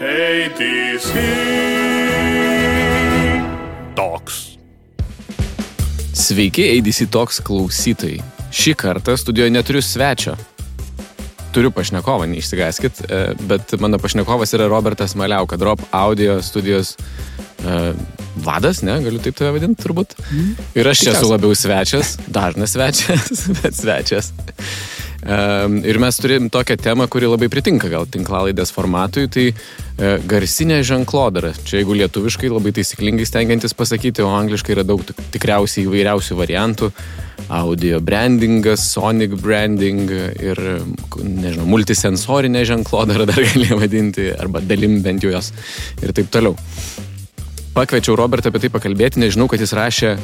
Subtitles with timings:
[0.00, 1.12] ADC
[3.92, 4.36] Toks.
[6.16, 8.22] Sveiki, ADC Toks klausytojai.
[8.48, 10.38] Šį kartą studijoje neturiu svečio.
[11.52, 17.92] Turiu pašnekovą, neišsigaskit, e, bet mano pašnekovas yra Robertas Maliauka, Drop Audio studijos uh,
[18.40, 20.16] vadas, ne, galiu taip tave vadinti turbūt.
[20.30, 20.54] Mm.
[20.80, 24.32] Ir aš čia esu labiau svečias, dažnas svečias, bet svečias.
[25.20, 31.52] Ir mes turim tokią temą, kuri labai pritinka gal tinklalaidės formatui, tai uh, garsinė ženklodara.
[31.66, 36.90] Čia jeigu lietuviškai labai taisyklingai stengiantis pasakyti, o angliškai yra daug tikriausiai įvairiausių variantų.
[37.50, 40.60] Audio brandingas, sonic branding ir,
[41.18, 45.50] nežinau, multisensorinė ženklodara dar galėjome vadinti, arba dalim bent jau jos
[46.00, 46.56] ir taip toliau.
[47.74, 50.14] Pakviečiau Robertą apie tai pakalbėti, nežinau, kad jis rašė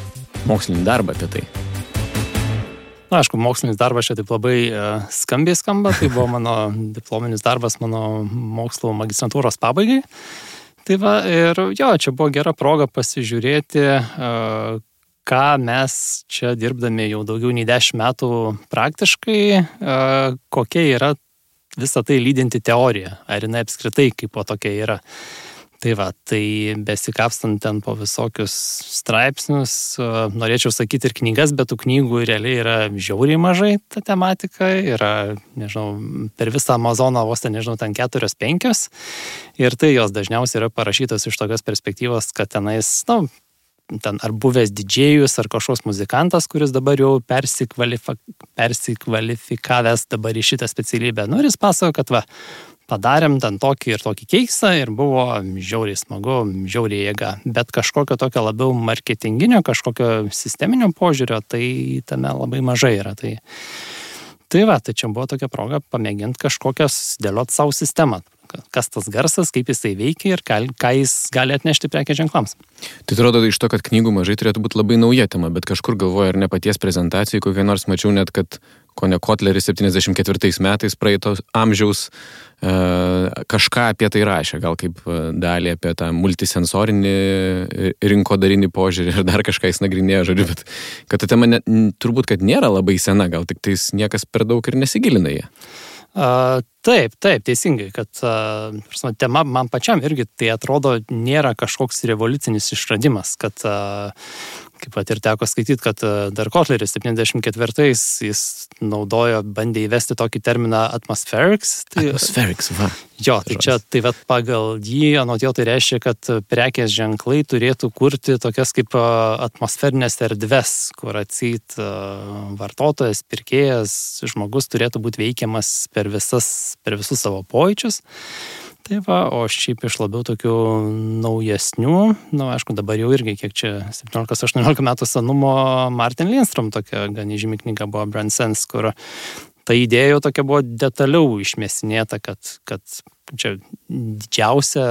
[0.47, 1.47] mokslinį darbą apie tai.
[3.07, 6.55] Na, aišku, mokslinis darbas čia taip labai uh, skambiai skamba, tai buvo mano
[6.97, 10.01] diplominis darbas mano mokslo magistrantūros pabaigai.
[10.87, 14.79] Tai va, ir jo, čia buvo gera proga pasižiūrėti, uh,
[15.27, 15.95] ką mes
[16.31, 18.29] čia dirbdami jau daugiau nei dešimt metų
[18.71, 21.13] praktiškai, uh, kokia yra
[21.77, 24.99] visą tai lydinti teorija, ar jinai apskritai kaip po tokia yra.
[25.77, 28.53] Tai va, tai besikapstant ten po visokius
[28.97, 29.73] straipsnius,
[30.33, 35.11] norėčiau sakyti ir knygas, bet tų knygų realiai yra žiauriai mažai ta tematika, yra,
[35.53, 35.99] nežinau,
[36.33, 38.87] per visą Amazoną vos ten, nežinau, ten keturios, penkios.
[39.61, 44.33] Ir tai jos dažniausiai yra parašytos iš tokios perspektyvos, kad tenais, na, nu, ten ar
[44.33, 48.17] buvęs didžėjus, ar kažkoks muzikantas, kuris dabar jau persikvalifika,
[48.57, 51.27] persikvalifikavęs dabar į šitą specialybę.
[51.29, 52.23] Nu ir jis pasako, kad va,
[52.87, 57.33] padarėm ten tokį ir tokį keistą ir buvo žiauriai smagu, žiauriai jėga.
[57.45, 63.13] Bet kažkokio tokio labiau marketinginio, kažkokio sisteminio požiūrio, tai tame labai mažai yra.
[63.19, 63.35] Tai,
[64.47, 68.23] tai va, tai čia buvo tokia proga pamėginti kažkokios dėliot savo sistemą.
[68.71, 72.55] Kas tas garsas, kaip jisai veikia ir ką, ką jis gali atnešti prekė ženklams.
[73.03, 76.31] Tai atrodo, iš to, kad knygų mažai turėtų būti labai nauja tema, bet kažkur galvoju,
[76.31, 78.61] ar ne paties prezentacijai, kokią nors mačiau net, kad
[78.97, 82.71] ko ne Kotleris 74 metais praeito amžiaus e,
[83.53, 89.27] kažką apie tai rašė, gal kaip e, dalį apie tą multisensorinį e, rinkodarinį požiūrį ir
[89.27, 90.65] dar kažką jis nagrinėjo, žodžiu, bet
[91.11, 91.61] kad ta tema ne,
[92.01, 95.51] turbūt, kad nėra labai sena, gal tik tais niekas per daug ir nesigilina ją.
[96.17, 102.71] Uh, taip, taip, teisingai, kad uh, tema man pačiam irgi tai atrodo nėra kažkoks revoliucinis
[102.73, 104.31] išradimas, kad uh,
[104.81, 108.41] kaip pat ir teko skaityti, kad e, dar Kotleris 74-ais jis
[108.81, 111.79] naudojo, bandė įvesti tokį terminą atmospherics.
[111.93, 112.89] Tai, atmospherics, va.
[113.23, 117.89] Jo, tai čia tai vat, pagal jį, anot jo, tai reiškia, kad prekės ženklai turėtų
[117.95, 119.07] kurti tokias kaip e,
[119.47, 121.89] atmosferinės erdves, kur atsit e,
[122.59, 123.97] vartotojas, pirkėjas,
[124.29, 128.03] žmogus turėtų būti veikiamas per, visas, per visus savo pojūčius.
[128.87, 130.53] Tai va, o šiaip iš labiau tokių
[131.23, 135.51] naujesnių, na, nu, aišku, dabar jau irgi, kiek čia 17-18 metų senumo,
[135.91, 138.93] Martin Lindstrom tokia gan įžymi knyga buvo Brand Sense, kur
[139.67, 142.83] ta idėja jau tokia buvo detaliau išmėsinėta, kad, kad
[143.35, 143.57] čia
[143.91, 144.85] didžiausia,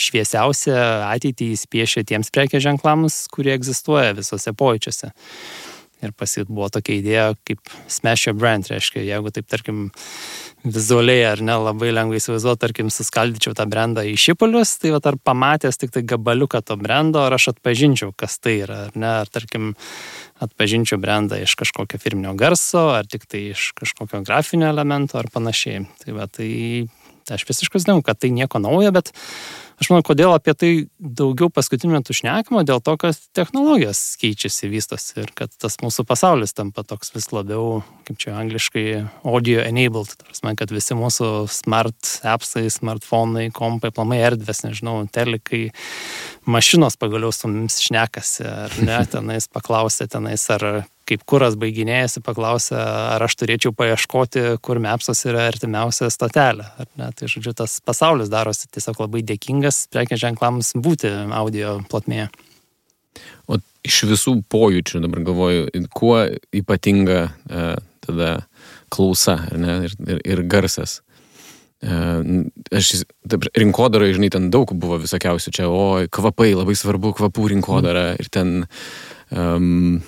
[0.00, 0.78] šviesiausia
[1.10, 5.12] ateitį jis piešia tiems prekės ženklams, kurie egzistuoja visose pojūčiuose.
[6.00, 9.90] Ir pasit buvo tokia idėja kaip Smash Your Brand, reiškia, jeigu taip, tarkim,
[10.64, 15.18] vizualiai ar ne labai lengvai įsivaizduoti, tarkim, suskaldyčiau tą brandą į šipulius, tai va, ar
[15.20, 19.28] pamatęs tik tai gabaliuką to brando, ar aš atpažinčiau, kas tai yra, ar ne, ar
[19.32, 19.74] tarkim,
[20.40, 25.84] atpažinčiau brandą iš kažkokio firminio garso, ar tik tai iš kažkokio grafinio elemento, ar panašiai.
[26.04, 26.50] Tai va, tai,
[27.28, 29.12] tai aš visiškai žinau, kad tai nieko naujo, bet
[29.80, 30.70] Aš manau, kodėl apie tai
[31.00, 36.52] daugiau paskutiniu metu šnekama, dėl to, kad technologijos keičiasi, vystosi ir kad tas mūsų pasaulis
[36.52, 38.84] tampa toks vis labiau, kaip čia angliškai,
[39.24, 40.12] audio enabled.
[40.20, 45.70] Tarsi, kad visi mūsų smart appsai, smartfonai, kompai, plamai erdvės, nežinau, telikai,
[46.44, 50.68] mašinos pagaliau su mumis šnekasi, ar ne, tenais paklausė, tenais ar
[51.10, 52.76] kaip kuras baiginėjasi, paklausė,
[53.16, 56.68] ar aš turėčiau paieškoti, kur Mepsas yra artimiausia stotelė.
[56.96, 62.28] Tai žodžiu, tas pasaulis darosi tiesiog labai dėkingas prekės ženklams būti audio plotmėje.
[63.50, 66.18] O iš visų pojūčių dabar galvoju, kuo
[66.56, 67.70] ypatinga e,
[68.04, 68.32] tada
[68.92, 71.00] klausa ne, ir, ir, ir garsas.
[71.80, 71.96] E,
[72.76, 72.92] aš
[73.56, 78.20] rinkodarai, žinai, ten daug buvo visokiausių čia, o kvapai, labai svarbu kvapų rinkodara mm.
[78.20, 78.56] ir ten
[79.32, 80.00] um,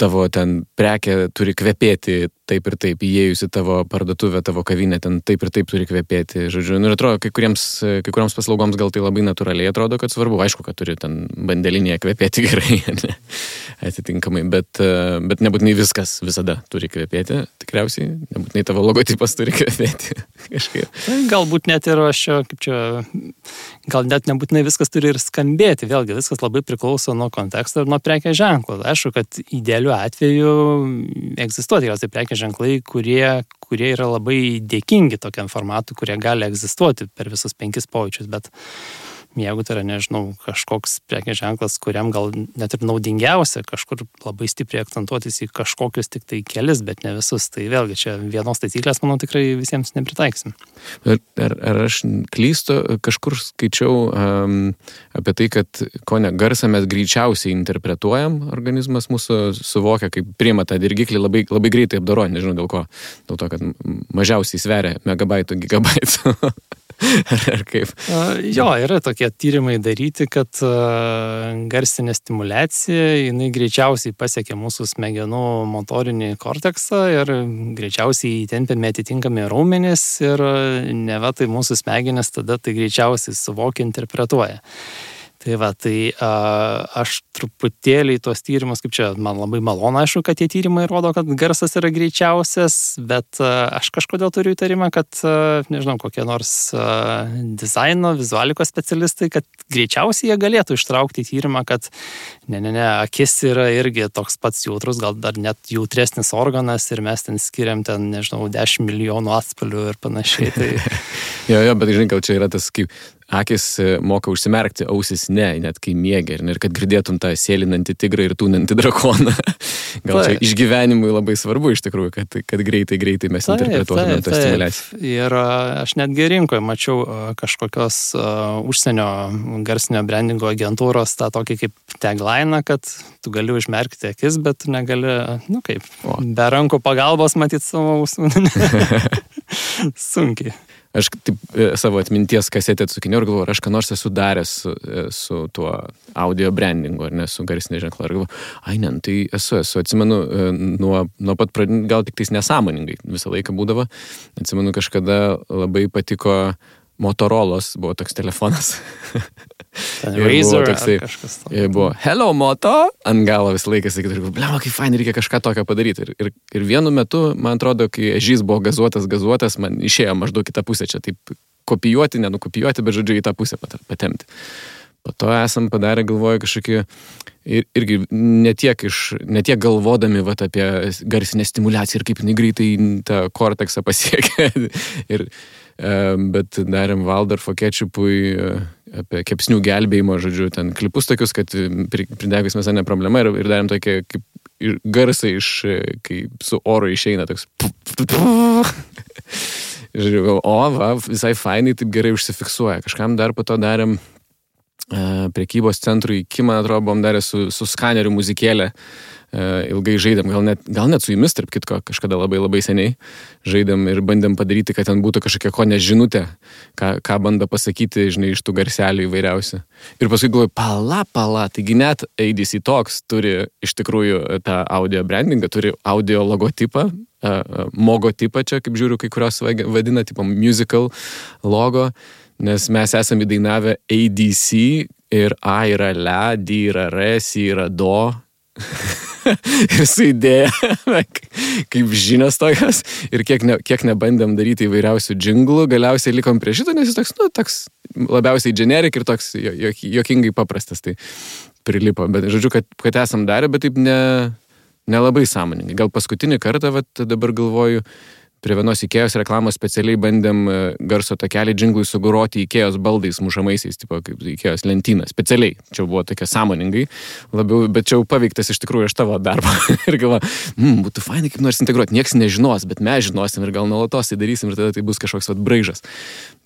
[0.00, 5.18] tavo ten prekė turi kvepėti taip ir taip, įėjus į tavo parduotuvę, tavo kavinę, ten
[5.26, 6.46] taip ir taip turi kvepėti.
[6.52, 7.64] Žodžiu, nu, ir atrodo, kai, kuriems,
[8.06, 11.98] kai kurioms paslaugoms gal tai labai natūraliai atrodo, kad svarbu, aišku, kad turi ten bandelinėje
[12.04, 13.16] kvepėti gerai, ne,
[13.90, 14.80] atitinkamai, bet,
[15.26, 20.14] bet nebūtinai viskas visada turi kvepėti, tikriausiai, nebūtinai tavo logotipas turi kvepėti
[20.54, 21.02] kažkaip.
[21.06, 22.78] Tai galbūt net ir aš čia, kaip čia,
[23.90, 27.98] gal net nebūtinai viskas turi ir skambėti, vėlgi viskas labai priklauso nuo konteksto ir nuo
[28.02, 28.78] prekės ženklo.
[28.86, 30.54] Aišku, kad idealiu atveju
[31.42, 37.30] egzistuoja tikriausiai prekės ženklai, kurie, kurie yra labai dėkingi tokiam formatui, kurie gali egzistuoti per
[37.32, 38.50] visus penkis pojūčius, bet
[39.36, 44.84] jeigu tai yra, nežinau, kažkoks prekės ženklas, kuriam gal net ir naudingiausia kažkur labai stipriai
[44.84, 49.18] akcentuotis į kažkokius tik tai kelis, bet ne visus, tai vėlgi čia vienos taisyklės, manau,
[49.20, 50.54] tikrai visiems nepritaiksim.
[51.04, 52.00] Ar, ar, ar aš
[52.32, 54.56] klystu, kažkur skaičiau um,
[55.16, 60.80] apie tai, kad ko ne garsą mes greičiausiai interpretuojam, organizmas mūsų suvokia, kaip priima tą
[60.82, 62.86] dirgiklį labai, labai greitai apdoroja, nežinau dėl ko,
[63.28, 63.68] dėl to, kad
[64.16, 66.36] mažiausiai sveria megabaitų, gigabaitų.
[67.52, 67.92] ar, kaip?
[68.56, 70.60] Jo, yra tokie tyrimai daryti, kad
[71.72, 75.42] garsinė stimulacija, jinai greičiausiai pasiekia mūsų smegenų
[75.72, 77.34] motorinį korteksą ir
[77.78, 80.42] greičiausiai įtempiami atitinkami raumenys ir
[80.96, 84.62] ne va tai mūsų smegenis tada tai greičiausiai suvokia, interpretuoja.
[85.46, 86.28] Tai va, tai a,
[86.98, 91.28] aš truputėlį tuos tyrimus, kaip čia, man labai malonu, aišku, kad tie tyrimai rodo, kad
[91.38, 97.28] garsas yra greičiausias, bet a, aš kažkodėl turiu įtarimą, kad, a, nežinau, kokie nors a,
[97.62, 101.86] dizaino, vizualikos specialistai, kad greičiausiai jie galėtų ištraukti tyrimą, kad
[102.50, 107.06] ne, ne, ne, akis yra irgi toks pats jautrus, gal dar net jautresnis organas ir
[107.06, 110.50] mes ten skiriam ten, nežinau, 10 milijonų atspalių ir panašiai.
[110.58, 110.72] Tai...
[111.52, 112.90] jo, jo, bet žinai, gal čia yra tas kaip
[113.26, 116.38] akis e, moka užsimerkti, ausis ne, net kai mėgia.
[116.38, 119.34] Ir kad girdėtum tą sėlinantį tigrą ir tūnantį drakoną.
[120.06, 124.34] Gal čia išgyvenimui labai svarbu iš tikrųjų, kad, kad greitai, greitai mes taip, interpretuotumėm tą
[124.36, 125.00] stimulaciją.
[125.08, 125.36] Ir
[125.82, 127.00] aš netgi rinkoje mačiau
[127.40, 129.08] kažkokios uh, užsienio
[129.66, 132.84] garsinio brandingo agentūros tą tokį kaip tagline, kad
[133.24, 135.16] tu gali užmerkti akis, bet negali,
[135.48, 136.20] nu kaip, o.
[136.20, 138.30] be rankų pagalbos matyti savo ausų.
[140.12, 140.52] Sunkiai
[140.98, 144.52] aš taip e, savo atminties kasetę atsukinėjau ir galvoju, ar aš ką nors esu daręs
[144.62, 145.72] su, e, su tuo
[146.16, 148.08] audio brandingu, ar ne su garsinė ženkla.
[148.08, 148.30] Ir galvoju,
[148.70, 150.48] ai ne, nu tai esu, esu, atsimenu, e,
[150.82, 153.88] nuo, nuo pat pradžių, gal tik tais nesąmoningai visą laiką būdavo.
[154.40, 155.20] Atsimenu, kažkada
[155.50, 156.54] labai patiko
[157.02, 158.76] Motorolos, buvo toks telefonas.
[160.04, 160.98] Razer toksai,
[161.72, 162.74] buvo Hello Moto,
[163.08, 166.06] ant galo visą laiką sakyti, blema, kaip fain, reikia kažką tokio padaryti.
[166.06, 170.46] Ir, ir, ir vienu metu, man atrodo, kai ežys buvo gazuotas, gazuotas, man išėjo maždaug
[170.48, 171.36] kitą pusę čia, taip
[171.66, 174.28] kopijuoti, nenukopijuoti, bet žodžiu į tą pusę patemti.
[175.06, 176.78] Po to esam padarę, galvoju, kažkokį
[177.46, 180.64] ir, irgi netiek, iš, netiek galvodami vat, apie
[181.06, 182.70] garsinę stimulaciją ir kaip jinai greitai
[183.06, 184.50] tą korteksą pasiekia.
[185.14, 185.28] ir,
[186.34, 188.34] bet darėm Valdorfo kečupui
[188.94, 193.70] apie kepsnių gelbėjimo, žodžiu, ten klipus tokius, kad pridegus mėsa ne problema ir, ir darėm
[193.70, 194.22] tokie kaip
[194.88, 195.48] garsai iš,
[196.06, 197.46] kai su oro išeina toks.
[199.96, 202.82] Žiūrėjau, o, va, visai fainai, taip gerai užsifiksuoja.
[202.84, 207.68] Kažkam dar po to darėm uh, prekybos centrui, iki, man atrodo, buvom darę su, su
[207.68, 208.70] skaneriu muzikėlę.
[208.72, 212.62] Uh, E, ilgai žaidėm, gal net, gal net su jumis, tarp kitko, kažkada labai labai
[212.64, 212.94] seniai
[213.46, 216.24] žaidėm ir bandėm padaryti, kad ten būtų kažkokia ko nežinutė,
[216.78, 219.60] ką, ką bando pasakyti, žinai, iš tų garselių įvairiausių.
[220.00, 223.34] Ir paskui galvoju, pala, pala, taigi net ADC Talks turi
[223.64, 226.88] iš tikrųjų tą audio brandingą, turi audio logotipą,
[227.76, 230.90] mogotipą čia, kaip žiūriu, kai kurios vadina, tipo musical
[231.44, 231.90] logo,
[232.38, 234.48] nes mes esame įdainavę ADC
[235.16, 238.25] ir A yra Le, D yra Re, C yra Do.
[239.76, 240.50] ir su idėja,
[241.72, 246.74] kaip žinios tokios, ir kiek, ne, kiek nebandėm daryti įvairiausių džinglų, galiausiai likom prie šito,
[246.76, 247.60] nes jis toks, nu, toks
[247.96, 250.96] labiausiai generik ir toks jokingai paprastas, tai
[251.66, 252.06] prilipo.
[252.12, 253.98] Bet žodžiu, kad, kad esam darę, bet taip ne,
[254.90, 255.76] nelabai sąmoningai.
[255.78, 257.82] Gal paskutinį kartą, vat, dabar galvoju,
[258.44, 260.56] prie vienos Ikėjos reklamos specialiai bandėm e,
[260.90, 265.08] garso takelį džinglui suguroti Ikėjos baldais mušamaisiais, tipo kaip Ikėjos lentyną.
[265.10, 265.56] Specialiai.
[265.74, 266.86] Čia buvo tokia sąmoningai,
[267.36, 269.52] labiau, bet čia jau paveiktas iš tikrųjų iš tavo darbo.
[269.90, 270.20] ir galva,
[270.56, 271.96] mmm, būtų fainai kaip nors integruoti.
[271.96, 275.32] Niekas nežinos, bet mes žinosim ir gal nuolatos tai darysim ir tada tai bus kažkoks
[275.32, 275.84] vat braižas.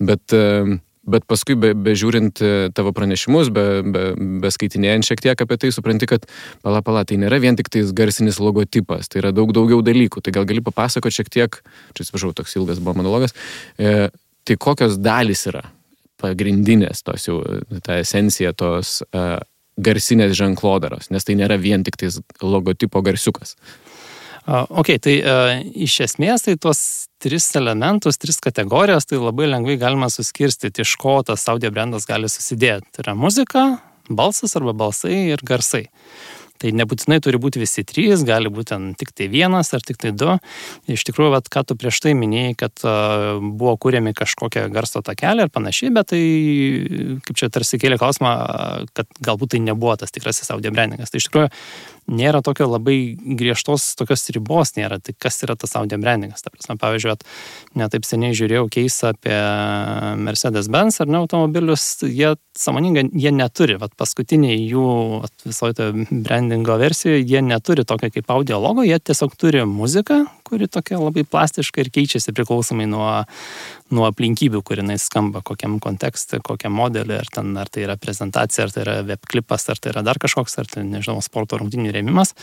[0.01, 4.03] Bet uh, Bet paskui, be, be žiūrint e, tavo pranešimus, be, be,
[4.43, 6.27] be skaitinėjant šiek tiek apie tai, supranti, kad
[6.61, 10.21] pala, pala, tai nėra vien tik tais garsinis logotipas, tai yra daug daugiau dalykų.
[10.21, 11.57] Tai gal gali papasakoti šiek tiek,
[11.97, 13.33] čia atsiprašau, toks ilgas buvo monologas,
[13.81, 14.11] e,
[14.45, 15.65] tai kokios dalys yra
[16.21, 17.39] pagrindinės tos jau,
[17.81, 19.25] ta esencija tos e,
[19.81, 23.55] garsinės ženklodaros, nes tai nėra vien tik tais logotipo garsiukas.
[24.49, 26.81] Ok, tai uh, iš esmės tai tuos
[27.21, 32.29] tris elementus, tris kategorijas, tai labai lengvai galima suskirstyti, iš ko tas audio brandas gali
[32.31, 32.89] susidėti.
[32.89, 33.65] Tai yra muzika,
[34.09, 35.85] balsas arba balsai ir garsai.
[36.61, 40.11] Tai nebūtinai turi būti visi trys, gali būti ten tik tai vienas ar tik tai
[40.13, 40.35] du.
[40.93, 45.47] Iš tikrųjų, vat, ką tu prieš tai minėjai, kad uh, buvo kūriami kažkokie garso takelį
[45.47, 46.21] ir panašiai, bet tai,
[47.25, 48.33] kaip čia tarsi kėlė klausimą,
[48.97, 51.09] kad galbūt tai nebuvo tas tikrasis audio brandingas.
[51.09, 51.49] Tai iš tikrųjų,
[52.11, 56.43] nėra tokio labai griežtos tokios ribos, nėra, tai kas yra tas audio brandingas.
[56.43, 57.15] Ta prasme, pavyzdžiui,
[57.79, 59.37] netaip seniai žiūrėjau keisą apie
[60.21, 64.85] Mercedes-Benz ar ne automobilius, jie samoningai, jie neturi, vat, paskutiniai jų
[65.47, 70.67] visoje toje brandingo versijoje, jie neturi tokio kaip audio logo, jie tiesiog turi muziką, kuri
[70.71, 73.07] tokia labai plastiška ir keičiasi priklausomai nuo,
[73.91, 78.65] nuo aplinkybių, kur jinai skamba, kokiam kontekste, kokiam modelį, ar, ten, ar tai yra prezentacija,
[78.65, 81.93] ar tai yra web klipas, ar tai yra dar kažkoks, ar tai, nežinau, sporto rungtinių
[81.95, 82.33] rėmimas,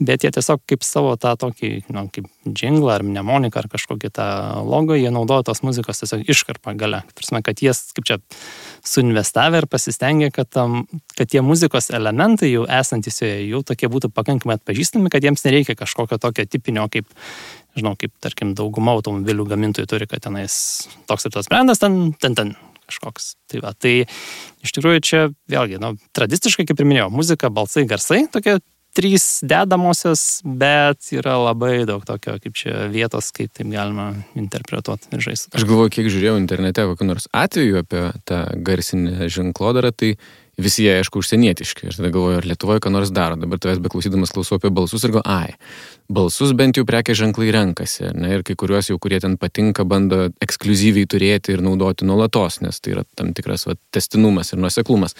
[0.00, 4.28] bet jie tiesiog kaip savo tą tokį, nu, kaip džinglą ar mnemoniką ar kažkokį tą
[4.66, 7.02] logo, jie naudoja tos muzikos tiesiog iškarpą gale.
[7.16, 8.18] Tarsi, kad jie, kaip čia,
[8.86, 10.82] suinvestavę ir pasistengė, kad, tam,
[11.16, 15.76] kad tie muzikos elementai jau esantys joje jau tokie būtų pakankamai atpažįstami, kad jiems nereikia
[15.78, 17.06] kažkokio tokio tipinio kaip
[17.78, 20.54] žinau, kaip tarkim dauguma automobilių gamintojų turi, kad tenais
[21.10, 22.54] toks ir tas brandas, ten, ten, ten
[22.88, 23.34] kažkoks.
[23.50, 23.94] Tai, va, tai
[24.64, 28.58] iš tikrųjų čia vėlgi, nu, tradiciškai, kaip ir minėjau, muzika, balsai, garsai, tokie
[28.92, 35.24] trys dedamosios, bet yra labai daug tokio, kaip čia vietos, kaip taip galima interpretuoti ir
[35.24, 35.52] žaisti.
[35.56, 40.14] Aš galvoju, kiek žiūrėjau internete kokiu nors atveju apie tą garsinę ženklodarą, tai
[40.60, 41.86] visi jie, aišku, užsienietiški.
[41.88, 43.38] Ir tada galvoju, ar Lietuvoje ką nors daro.
[43.40, 45.54] Dabar tavęs beklausydamas klausau apie balsus ir galvoju, ai,
[46.12, 48.10] balsus bent jau prekė ženklai renkasi.
[48.18, 52.80] Ne, ir kai kuriuos jau, kurie ten patinka, bando ekskluzyviai turėti ir naudoti nuolatos, nes
[52.84, 55.16] tai yra tam tikras va, testinumas ir nuoseklumas.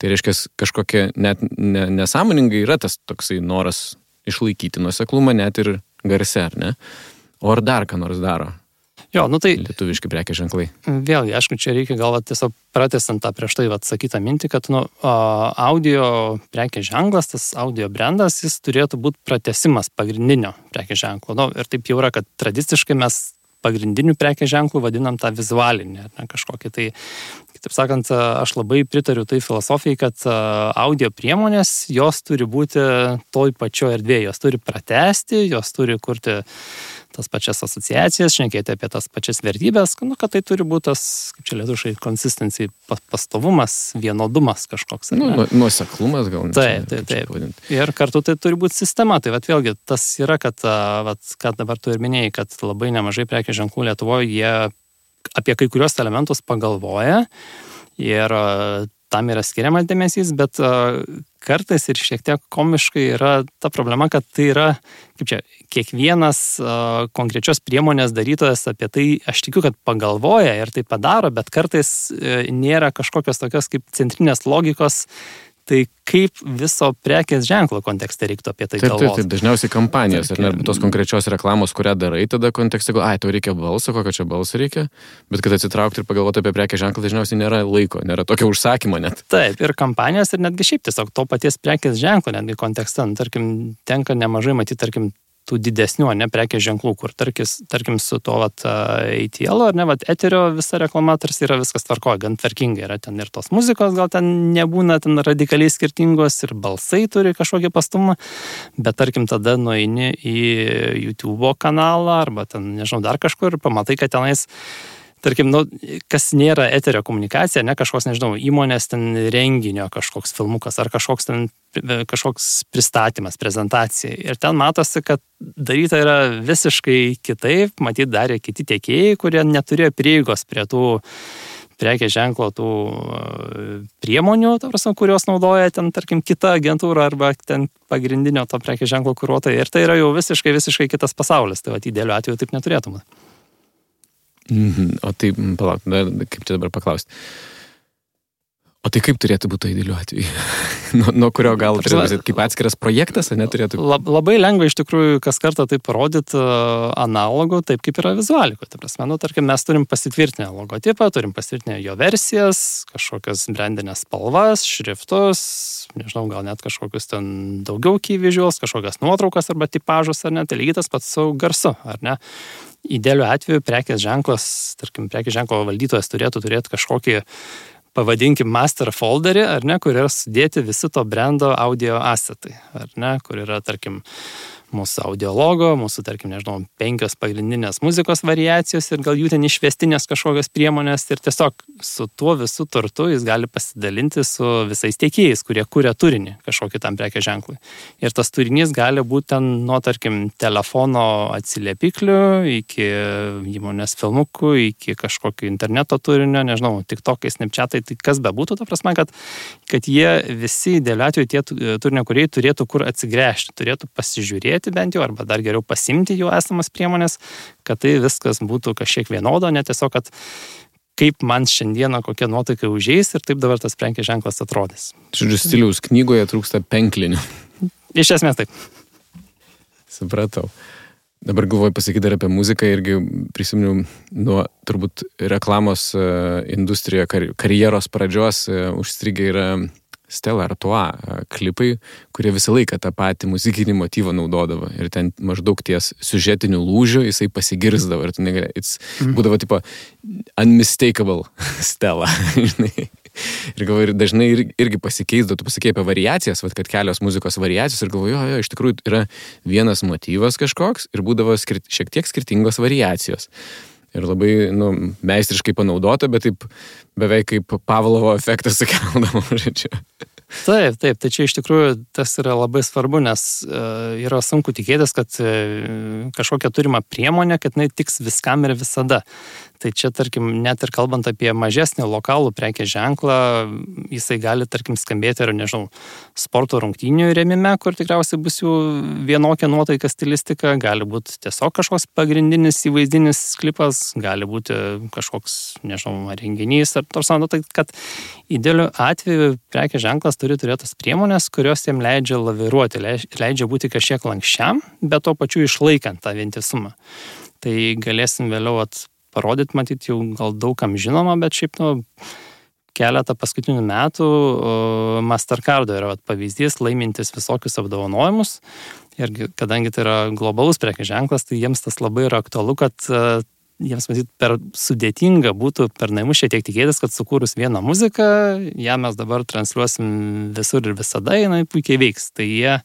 [0.00, 3.94] Tai reiškia, kažkokia net ne, nesąmoningai yra tas toksai noras
[4.28, 6.74] išlaikyti nuoseklumą net ir garse, ar ne?
[7.44, 8.52] O ar dar ką nors daro?
[9.14, 9.54] Jo, nu tai.
[9.62, 10.66] Lietuviški prekės ženklai.
[10.84, 16.08] Vėlgi, aišku, čia reikia gal tiesiog pratestant tą prieš tai atsakytą mintį, kad nu, audio
[16.54, 21.38] prekės ženklas, tas audio brandas, jis turėtų būti pratesimas pagrindinio prekės ženklo.
[21.38, 23.20] Nu, ir taip jau yra, kad tradiciškai mes
[23.64, 26.90] pagrindiniu prekės ženklu vadinam tą vizualinį, ne kažkokį tai.
[27.54, 32.82] Kitaip sakant, aš labai pritariu tai filosofijai, kad audio priemonės, jos turi būti
[33.32, 36.42] toj pačioje erdvėje, jos turi pratesti, jos turi kurti
[37.14, 41.04] tas pačias asociacijas, šnekėti apie tas pačias vertybės, nu, kad tai turi būti tas,
[41.36, 42.70] kaip čia lietušai, konsistencijai,
[43.12, 45.14] pastovumas, vienodumas kažkoks.
[45.16, 46.50] Nu, nu, nuoseklumas gal.
[46.56, 47.62] Taip, taip, taip.
[47.72, 49.20] Ir kartu tai turi būti sistema.
[49.24, 50.58] Tai vat, vėlgi tas yra, kad,
[51.06, 54.54] vat, kad dabar tu ir minėjai, kad labai nemažai prekės ženklų Lietuvoje jie
[55.38, 57.24] apie kai kurios elementus pagalvoja.
[58.00, 58.34] Ir
[59.14, 60.58] tam yra skiriamas dėmesys, bet
[61.44, 64.66] kartais ir šiek tiek komiškai yra ta problema, kad tai yra,
[65.20, 65.40] kaip čia,
[65.74, 66.40] kiekvienas
[67.16, 72.44] konkrečios priemonės darytojas apie tai, aš tikiu, kad pagalvoja ir tai padaro, bet kartais e,
[72.54, 75.04] nėra kažkokios tokios kaip centrinės logikos
[75.64, 79.00] Tai kaip viso prekės ženklo kontekste reiktų apie tai galvoti?
[79.00, 83.16] Taip, taip, taip, dažniausiai kampanijos, ar ne, tos konkrečios reklamos, kurią darai, tada kontekste, ai,
[83.22, 84.90] tau reikia balso, kokio čia balso reikia,
[85.32, 89.24] bet kad atsitraukti ir pagalvoti apie prekės ženklą, dažniausiai nėra laiko, nėra tokio užsakymo net.
[89.32, 93.48] Taip, ir kampanijos, ir netgi šiaip tiesiog to paties prekės ženklo, netgi kontekste, nu, tarkim,
[93.88, 95.14] tenka nemažai matyti, tarkim,
[95.48, 100.04] tų didesnių, ne prekės ženklų, kur tarkis, tarkim su to vat, ATL ar ne, vat,
[100.08, 104.08] eterio visa reklama tarsi yra viskas tvarkoja, gan tvarkingai yra ten ir tos muzikos, gal
[104.12, 108.16] ten nebūna ten radikaliai skirtingos ir balsai turi kažkokį pastumą,
[108.78, 110.38] bet tarkim tada nueini į
[111.02, 114.46] YouTube kanalą arba ten, nežinau, dar kažkur ir pamatai, kad tenais
[115.24, 115.64] tarkim, nu,
[116.12, 121.46] kas nėra eterio komunikacija, ne kažkoks, nežinau, įmonės ten renginio kažkoks filmukas ar kažkoks ten
[122.06, 124.14] kažkoks pristatymas, prezentacija.
[124.14, 130.46] Ir ten matosi, kad daryta yra visiškai kitaip, matyt, darė kiti tiekėjai, kurie neturėjo prieigos
[130.46, 130.84] prie tų
[131.80, 132.70] prekės ženklo tų
[134.04, 139.58] priemonių, prasme, kurios naudoja ten, tarkim, kita agentūra arba ten pagrindinio to prekės ženklo kūruotojai.
[139.60, 141.64] Ir tai yra jau visiškai, visiškai kitas pasaulis.
[141.64, 143.02] Tai va, idealiu atveju taip neturėtume.
[144.50, 144.98] Mhm.
[145.02, 147.08] O tai, palauk, dar, kaip čia dabar paklausti.
[148.84, 150.28] O tai kaip turėtų būti idealiu atveju?
[151.00, 153.78] nuo, nuo kurio gal turėtų būti kaip atskiras projektas, ar neturėtų?
[153.80, 158.68] Lab, labai lengva iš tikrųjų kas kartą tai parodyti uh, analogų, taip kaip yra vizualiko.
[158.68, 162.60] Tai prasme, nu, tarkim, mes turim pasitvirtinę logotipą, turim pasitvirtinę jo versijas,
[162.92, 165.40] kažkokias brandinės spalvas, šriftus,
[165.96, 167.26] nežinau, gal net kažkokius ten
[167.64, 171.72] daugiau key visuals, kažkokias nuotraukas arba tipažus, ar ne, tai lygiai tas pats su garsu,
[171.88, 172.18] ar ne.
[172.84, 177.22] Idealiu atveju prekės ženklas, tarkim, prekės ženklo valdytojas turėtų turėti kažkokį,
[177.94, 183.14] pavadinkim, master folderį, ar ne, kur yra sudėti visi to brendo audio asetai, ar ne,
[183.24, 184.02] kur yra, tarkim,
[184.74, 190.50] mūsų audiologo, mūsų, tarkim, nežinau, penkios pagrindinės muzikos variacijos ir gal jų ten išvestinės kažkokios
[190.54, 195.94] priemonės ir tiesiog su tuo visų turtu jis gali pasidalinti su visais tiekėjais, kurie kūrė
[195.98, 197.58] turinį kažkokį tam prekė ženklui.
[198.04, 201.04] Ir tas turinys gali būti ten nuo, tarkim, telefono
[201.34, 202.20] atsiliepiklių
[202.58, 202.88] iki
[203.54, 208.94] įmonės filmukų, iki kažkokio interneto turinio, nežinau, tik tokai, snapchatai, tai kas bebūtų, ta prasme,
[208.98, 209.12] kad,
[209.70, 210.08] kad jie
[210.40, 211.42] visi dėl atveju tie
[211.82, 216.32] turinio kuriai turėtų kur atsigręžti, turėtų pasižiūrėti pasižiūrėti bent jau, arba dar geriau pasimti jų
[216.32, 217.18] esamas priemonės,
[217.64, 220.10] kad tai viskas būtų kažkiek vienodo, ne tiesiog, kad
[220.96, 224.94] kaip man šiandieną kokia nuotaika užėjęs ir taip dabar tas prekės ženklas atrodys.
[225.14, 227.18] Žodžiu, stiliaus knygoje trūksta penklinių.
[228.00, 228.50] Iš esmės taip.
[229.90, 230.48] Supratau.
[231.24, 232.98] Dabar galvoju pasakyti dar apie muziką irgi
[233.32, 236.02] prisiminiau nuo turbūt reklamos e,
[236.52, 239.46] industrijoje karjeros pradžios e, užstrigę yra
[240.08, 240.92] Stella Artois
[241.32, 241.74] klipai,
[242.14, 244.68] kurie visą laiką tą patį muzikinį motyvą naudodavo.
[244.78, 248.04] Ir ten maždaug ties siužetinių lūžių jisai pasigirzdavo.
[248.04, 249.14] Ir negali, jis mm.
[249.16, 249.60] būdavo tipo
[250.40, 251.24] unmistakable
[251.72, 252.10] Stella.
[253.54, 257.38] ir galvoju, ir dažnai ir, irgi pasikeisdavo, tu pasakėjai apie variacijas, vat, kad kelios muzikos
[257.40, 259.04] variacijos ir galvoju, jo, jo, iš tikrųjų yra
[259.46, 263.30] vienas motyvas kažkoks ir būdavo skir šiek tiek skirtingos variacijos
[263.94, 264.70] ir labai, nu,
[265.06, 266.46] meistriškai panaudota, bet taip
[267.00, 269.72] beveik kaip Pavlovo efektas sukeldavo, žodžiu.
[270.42, 274.94] Taip, taip, tai čia iš tikrųjų tas yra labai svarbu, nes uh, yra sunku tikėtis,
[274.96, 279.04] kad uh, kažkokia turima priemonė, kad jinai tiks viskam ir visada.
[279.62, 283.14] Tai čia, tarkim, net ir kalbant apie mažesnį lokalų prekės ženklą,
[283.94, 285.70] jisai gali, tarkim, skambėti ir, nežinau,
[286.18, 288.52] sporto rungtynių remime, kur tikriausiai bus jų
[289.08, 294.58] vienokia nuotaika stilistika, gali būti tiesiog kažkoks pagrindinis įvaizdinis klipas, gali būti
[294.92, 297.70] kažkoks, nežinau, renginys ar tos, nu, tai kad
[298.32, 304.04] idealiu atveju prekės ženklas turi turėti tas priemonės, kurios jam leidžia laviruoti, leidžia būti kažkiek
[304.08, 306.74] lankščiam, bet tuo pačiu išlaikant tą vientisumą.
[307.44, 311.84] Tai galėsim vėliau at parodyti, matyt, jau gal daugam žinoma, bet šiaip, nu,
[312.74, 314.06] keletą paskutinių metų
[315.06, 318.40] Mastercardo yra pavyzdys laimintis visokius apdovanojimus.
[318.98, 322.74] Ir kadangi tai yra globalus prekės ženklas, tai jiems tas labai yra aktualu, kad
[323.62, 328.06] jiems matyt per sudėtinga būtų per naimus šiek tiek tikėtis, kad sukūrus vieną muziką,
[328.58, 332.10] ją mes dabar transliuosim visur ir visada, jinai puikiai veiks.
[332.16, 332.56] Tai jie,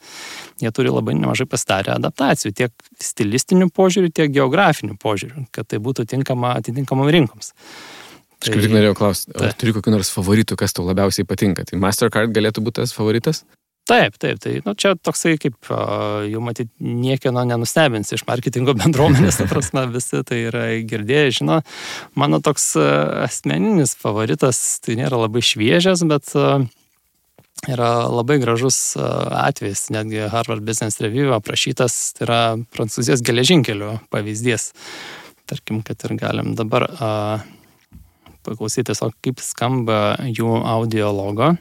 [0.63, 6.07] jie turi labai nemažai pasidarę adaptacijų, tiek stilistinių požiūrių, tiek geografinių požiūrių, kad tai būtų
[6.09, 7.53] tinkama atitinkamam rinkoms.
[8.39, 11.65] Aš kaip tik norėjau klausti, ar turi kokių nors favoritų, kas tau labiausiai patinka?
[11.67, 13.43] Tai Mastercard galėtų būti tas favoritas?
[13.89, 15.69] Taip, taip, tai nu, čia toksai kaip
[16.29, 21.61] jau matyt niekieno nenustebins iš marketingo bendruomenės, ta prasme, visi tai yra girdėję, žino.
[22.13, 26.29] Mano toks asmeninis favoritas, tai nėra labai šviežias, bet
[27.65, 32.41] yra labai gražus atvejis, netgi Harvard Business Review aprašytas, tai yra
[32.77, 34.69] prancūzijos geležinkelių pavyzdys.
[35.49, 36.85] Tarkim, kad ir galim dabar
[38.45, 41.55] paklausyti tiesiog, kaip skamba jų audio logo.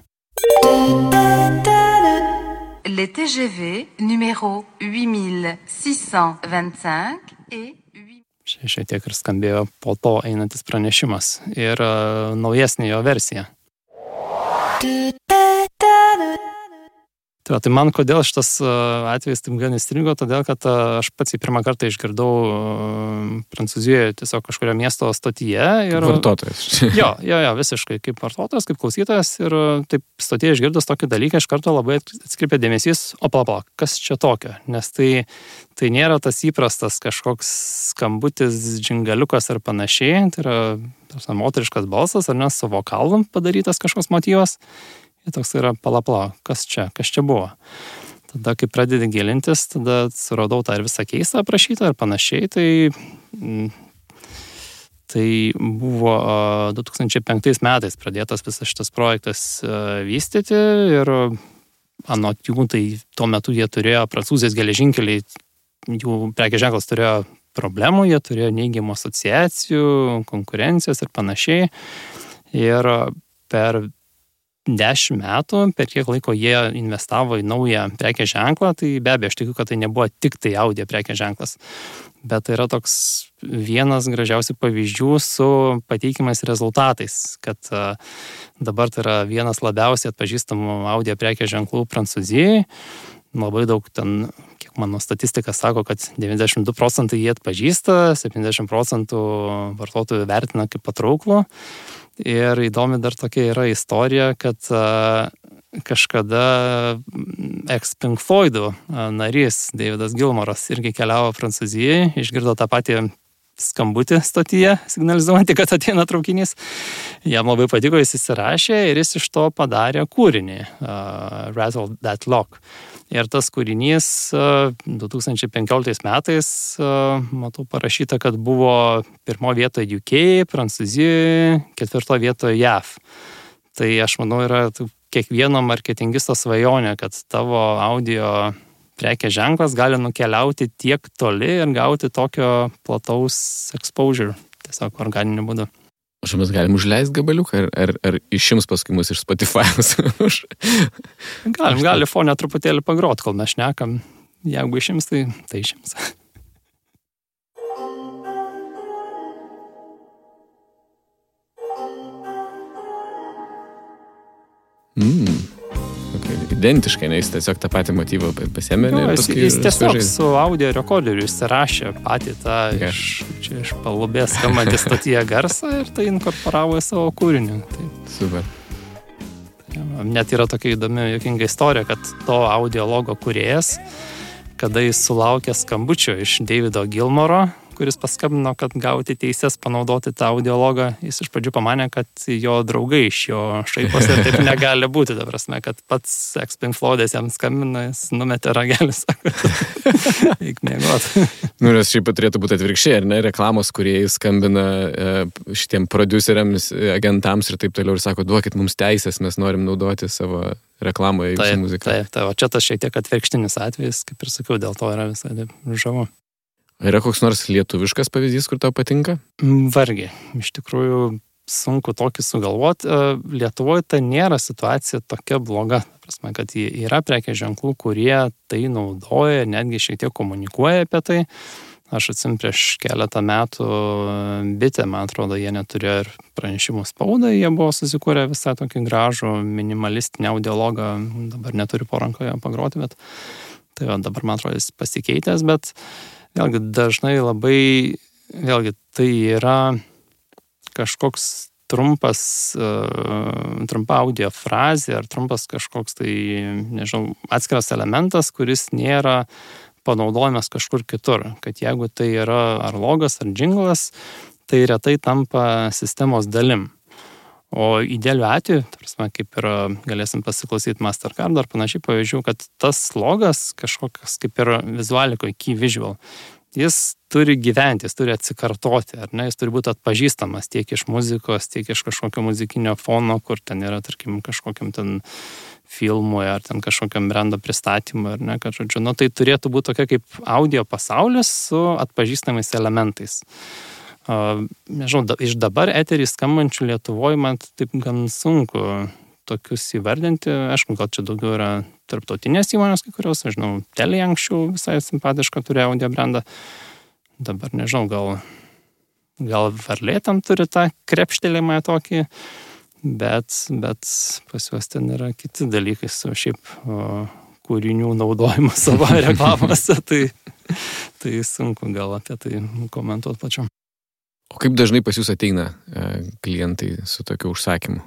[2.88, 7.20] Les TGV numéro 8625
[7.52, 8.24] et 8...
[8.48, 13.52] Čia šiek tiek ir skambėjo po to einantis pranešimas ir uh, naujesnė jo versija.
[17.48, 21.38] Tai, va, tai man kodėl šitas atvejis taip gan įstrigo, todėl kad aš pats į
[21.40, 22.28] pirmą kartą išgirdau
[23.54, 25.68] Prancūzijoje tiesiog kažkurio miesto stotyje.
[25.88, 26.66] Ir, vartotojas.
[27.00, 29.56] jo, jo, jo, visiškai kaip vartotojas, kaip klausytojas ir
[29.88, 34.52] taip stotyje išgirdus tokį dalyką iš karto labai atskirpė dėmesys, o pala, kas čia tokio,
[34.68, 35.10] nes tai,
[35.80, 37.48] tai nėra tas įprastas kažkoks
[37.94, 40.60] skambutis, džingaliukas ar panašiai, tai yra
[41.08, 44.58] tas moteriškas balsas ar ne su vokalu padarytas kažkoks motyvas.
[45.28, 47.50] Ir toks yra palapla, kas čia, kas čia buvo.
[48.32, 52.68] Tada, kai pradedi gilintis, tada suradau tą ir visą keistą aprašytą ir panašiai, tai,
[53.36, 53.68] mm,
[55.12, 56.14] tai buvo
[56.76, 59.42] 2005 metais pradėtas visas šitas projektas
[60.08, 60.56] vystyti
[60.96, 61.12] ir
[62.08, 62.82] anot jų, tai
[63.16, 65.24] tuo metu jie turėjo, prancūzijos geležinkeliai,
[65.88, 67.14] jų prekės ženklas turėjo
[67.56, 69.84] problemų, jie turėjo neigiamų asociacijų,
[70.28, 71.70] konkurencijos ir panašiai.
[72.56, 72.88] Ir
[73.48, 73.82] per
[74.68, 79.38] dešimt metų, per kiek laiko jie investavo į naują prekės ženklą, tai be abejo, aš
[79.40, 81.56] tikiu, kad tai nebuvo tik tai audio prekės ženklas,
[82.28, 82.94] bet tai yra toks
[83.42, 85.50] vienas gražiausių pavyzdžių su
[85.88, 87.58] pateikimais rezultatais, kad
[88.60, 92.66] dabar tai yra vienas labiausiai atpažįstamų audio prekės ženklų Prancūzijai.
[93.38, 99.20] Labai daug ten, kiek mano statistika sako, kad 92 procentai jie atpažįsta, 70 procentų
[99.78, 101.42] vartotojų vertina kaip patrauklų.
[102.24, 104.58] Ir įdomi dar tokia yra istorija, kad
[105.86, 106.42] kažkada
[107.70, 108.72] ex-Pink Floydų
[109.14, 113.08] narys Davidas Gilmoras irgi keliavo Prancūzijoje, išgirdo tą patį
[113.58, 116.54] skambutį stotyje, signalizuojantį, kad ateina traukinys.
[117.26, 122.62] Jam labai patiko, jis įsirašė ir jis iš to padarė kūrinį uh, Rattle That Lock.
[123.08, 131.62] Ir tas kūrinys uh, 2015 metais, uh, matau, parašyta, kad buvo pirmo vietoje UK, Prancūzijoje,
[131.78, 132.92] ketvirto vietoje JAV.
[133.78, 134.66] Tai aš manau yra
[135.14, 138.52] kiekvieno marketingisto svajonė, kad tavo audio
[138.98, 143.38] prekės ženklas gali nukeliauti tiek toli ir gauti tokio plataus
[143.78, 144.34] exposure,
[144.66, 145.68] tiesiog organiniu būdu.
[146.26, 149.62] Čia mes galim užleisti gabaliuką ar, ar, ar išims paskui mus iš Spotify?
[151.58, 154.00] galim, gali fonę truputėlį pagrot, kol mes šnekam.
[154.46, 155.94] Jeigu išims, tai, tai išims.
[164.98, 165.57] Mm.
[166.58, 168.90] Identiškai, nes jis tiesiog tą patį motyvą pasėmė.
[168.90, 170.06] Jo, jis, jis tiesiog sužaid.
[170.08, 172.90] su audio rekorderiu įsirašė patį tą okay.
[172.90, 173.02] iš,
[173.44, 177.60] čia, iš palubės skambantį stotyje garsą ir tai inkorporavo į savo kūrinį.
[177.70, 178.48] Tai, Super.
[180.08, 183.76] Net yra tokia įdomi, jokinga istorija, kad to audio logo kuriejas,
[184.58, 187.44] kada jis sulaukė skambučio iš Davido Gilmoro,
[187.78, 193.04] kuris paskambino, kad gauti teises panaudoti tą audiologą, jis iš pradžių pamanė, kad jo draugai
[193.06, 197.88] iš jo šaiposi ir taip negali būti, ta prasme, kad pats Exping Floodės jam skambina,
[197.88, 199.34] jis numetė ragelį, sako,
[200.48, 201.26] eik mėgoti.
[201.62, 205.16] nu, nes šiaip turėtų būti atvirkščiai, ar ne, reklamos, kurie skambina e,
[205.54, 210.48] šitiem produceriams, agentams ir taip toliau ir sako, duokit mums teisės, mes norim naudoti savo
[210.84, 211.90] reklamoje jūsų muziką.
[211.90, 215.08] Taip, taip, o čia tas šiek tiek atvirkštinis atvejis, kaip ir sakiau, dėl to yra
[215.10, 215.34] visai
[215.66, 216.06] žavu.
[216.78, 219.16] Yra koks nors lietuviškas pavyzdys, kur tau patinka?
[219.42, 220.12] Mm, vargiai.
[220.38, 221.00] Iš tikrųjų,
[221.50, 222.86] sunku tokį sugalvoti.
[222.86, 225.80] E, Lietuvoje tai nėra situacija tokia bloga.
[226.04, 231.18] Prasme, kad yra prekės ženklų, kurie tai naudoja, netgi šiek tiek komunikuoja apie tai.
[231.88, 233.66] Aš atsim prieš keletą metų
[234.60, 240.28] bitę, man atrodo, jie neturėjo ir pranešimų spaudą, jie buvo susikūrę visą tokį gražų minimalistinį
[240.34, 240.90] audiologą,
[241.32, 242.92] dabar neturiu po rankoje pagroti, bet
[243.72, 247.98] tai va, dabar man atrodo jis pasikeitęs, bet uh, vėlgi dažnai labai,
[248.32, 249.58] vėlgi tai yra
[250.78, 252.20] kažkoks trumpas,
[252.56, 256.12] uh, trumpa audio frazė ar trumpas kažkoks tai,
[256.78, 259.26] nežinau, atskiras elementas, kuris nėra
[259.84, 261.26] panaudojamas kažkur kitur.
[261.44, 263.90] Kad jeigu tai yra ar logas, ar džinglas,
[264.48, 266.70] tai retai tampa sistemos dalim.
[267.50, 269.46] O idealiu atveju, tarsi, kaip ir
[269.88, 275.96] galėsim pasiklausyti Mastercard ar panašiai pavyzdžių, kad tas logas kažkokias kaip ir vizualikoje, key visual,
[276.56, 281.48] jis turi gyventi, jis turi atsikartoti, ar ne, jis turi būti atpažįstamas tiek iš muzikos,
[281.48, 284.98] tiek iš kažkokio muzikinio fono, kur ten yra, tarkim, kažkokiam ten
[285.68, 289.88] filmui ar ten kažkokiam brendo pristatymui, ar ne, kad, žodžiu, nu, tai turėtų būti tokia
[289.94, 293.22] kaip audio pasaulis su atpažįstamais elementais
[294.08, 298.88] nežinau, da, iš dabar eterį skambančių Lietuvoje man taip gan sunku
[299.28, 300.32] tokius įvardinti.
[300.54, 301.50] Aišku, gal čia daugiau yra
[301.90, 306.24] tarptautinės įmonės, kai kurios, nežinau, Telė anksčiau visai simpatišką turėjo audio brandą.
[307.18, 308.10] Dabar nežinau, gal,
[309.20, 312.04] gal varlė tam turi tą krepštelėjimą tokį,
[312.82, 313.92] bet, bet
[314.30, 317.04] pas juos ten yra kiti dalykai su šiaip o,
[317.48, 320.02] kūrinių naudojimu savo reklamose, tai,
[321.02, 323.52] tai sunku gal apie tai komentuoti pačiam.
[324.28, 325.86] O kaip dažnai pas jūs ateina e,
[326.24, 327.80] klientai su tokiu užsakymu?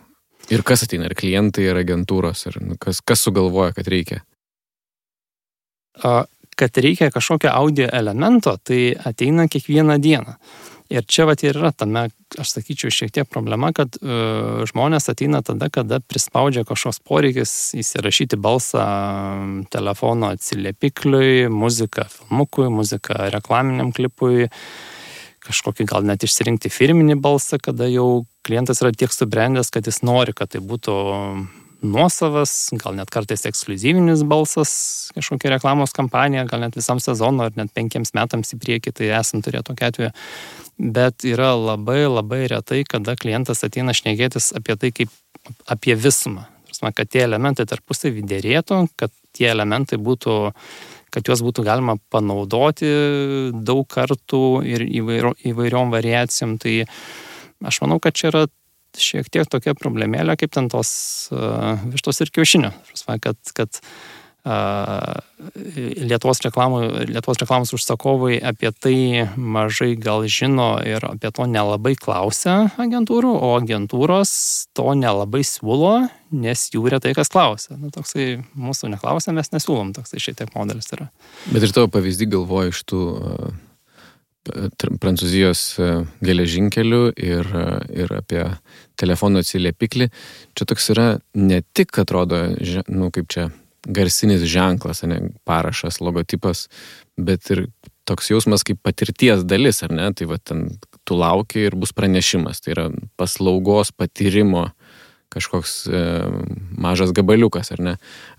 [0.51, 1.05] Ir kas ateina?
[1.09, 4.23] Ar klientai, ar agentūros, ar nu, kas, kas sugalvoja, kad reikia?
[6.57, 10.37] Kad reikia kažkokio audio elemento, tai ateina kiekvieną dieną.
[10.91, 12.09] Ir čia vat ir yra tame,
[12.41, 18.35] aš sakyčiau, šiek tiek problema, kad uh, žmonės ateina tada, kada prispaudžia kažkoks poreikis įsirašyti
[18.35, 18.83] balsą
[19.71, 24.90] telefono atsiliepikliui, muziką filmukui, muziką reklaminiam klipui, uh,
[25.45, 30.35] kažkokį gal net išsirinkti firminį balsą, kada jau klientas yra tiek subrendęs, kad jis nori,
[30.37, 30.95] kad tai būtų
[31.81, 34.71] nuosavas, gal net kartais ekskluzyvinis balsas,
[35.15, 39.41] kažkokia reklamos kampanija, gal net visam sezonui ar net penkiems metams į priekį, tai esam
[39.41, 40.11] turėję tokia atveju.
[40.81, 45.13] Bet yra labai labai retai, kada klientas ateina šnekėtis apie tai kaip
[45.69, 46.47] apie visumą.
[46.81, 50.37] Kad tie elementai tarpusavį dėrėtų, kad tie elementai būtų
[51.11, 52.89] kad juos būtų galima panaudoti
[53.51, 56.55] daug kartų ir įvairio, įvairiom variacijom.
[56.61, 56.75] Tai
[57.67, 58.45] aš manau, kad čia yra
[58.97, 60.91] šiek tiek tokia problemėlė, kaip ten tos
[61.31, 62.71] uh, vištos ir kiaušinio.
[63.23, 63.81] Kad, kad
[64.41, 66.79] Lietuvos, reklamų,
[67.11, 68.95] Lietuvos reklamos užsakovai apie tai
[69.37, 74.31] mažai gal žino ir apie to nelabai klausia agentūrų, o agentūros
[74.73, 77.77] to nelabai siūlo, nes jų retai kas klausia.
[77.77, 81.11] Nu, toksai mūsų neklausia, mes nesiūlom, toksai šitiek modelis yra.
[81.51, 83.03] Bet ir tavo pavyzdį galvoju iš tų
[84.41, 85.59] Prancūzijos
[86.25, 87.49] geležinkelių ir,
[87.93, 88.41] ir apie
[88.97, 90.07] telefonų atsiliepiklį.
[90.57, 92.47] Čia toks yra ne tik, atrodo,
[92.89, 93.51] nu, kaip čia
[93.87, 96.67] garsinis ženklas, ne, parašas, logotipas,
[97.17, 97.65] bet ir
[98.09, 100.09] toks jausmas kaip patirties dalis, ar ne?
[100.13, 100.67] Tai va ten
[101.07, 102.61] tu lauki ir bus pranešimas.
[102.61, 102.87] Tai yra
[103.19, 104.69] paslaugos patyrimo
[105.31, 105.99] kažkoks e,
[106.75, 107.93] mažas gabaliukas, ar ne?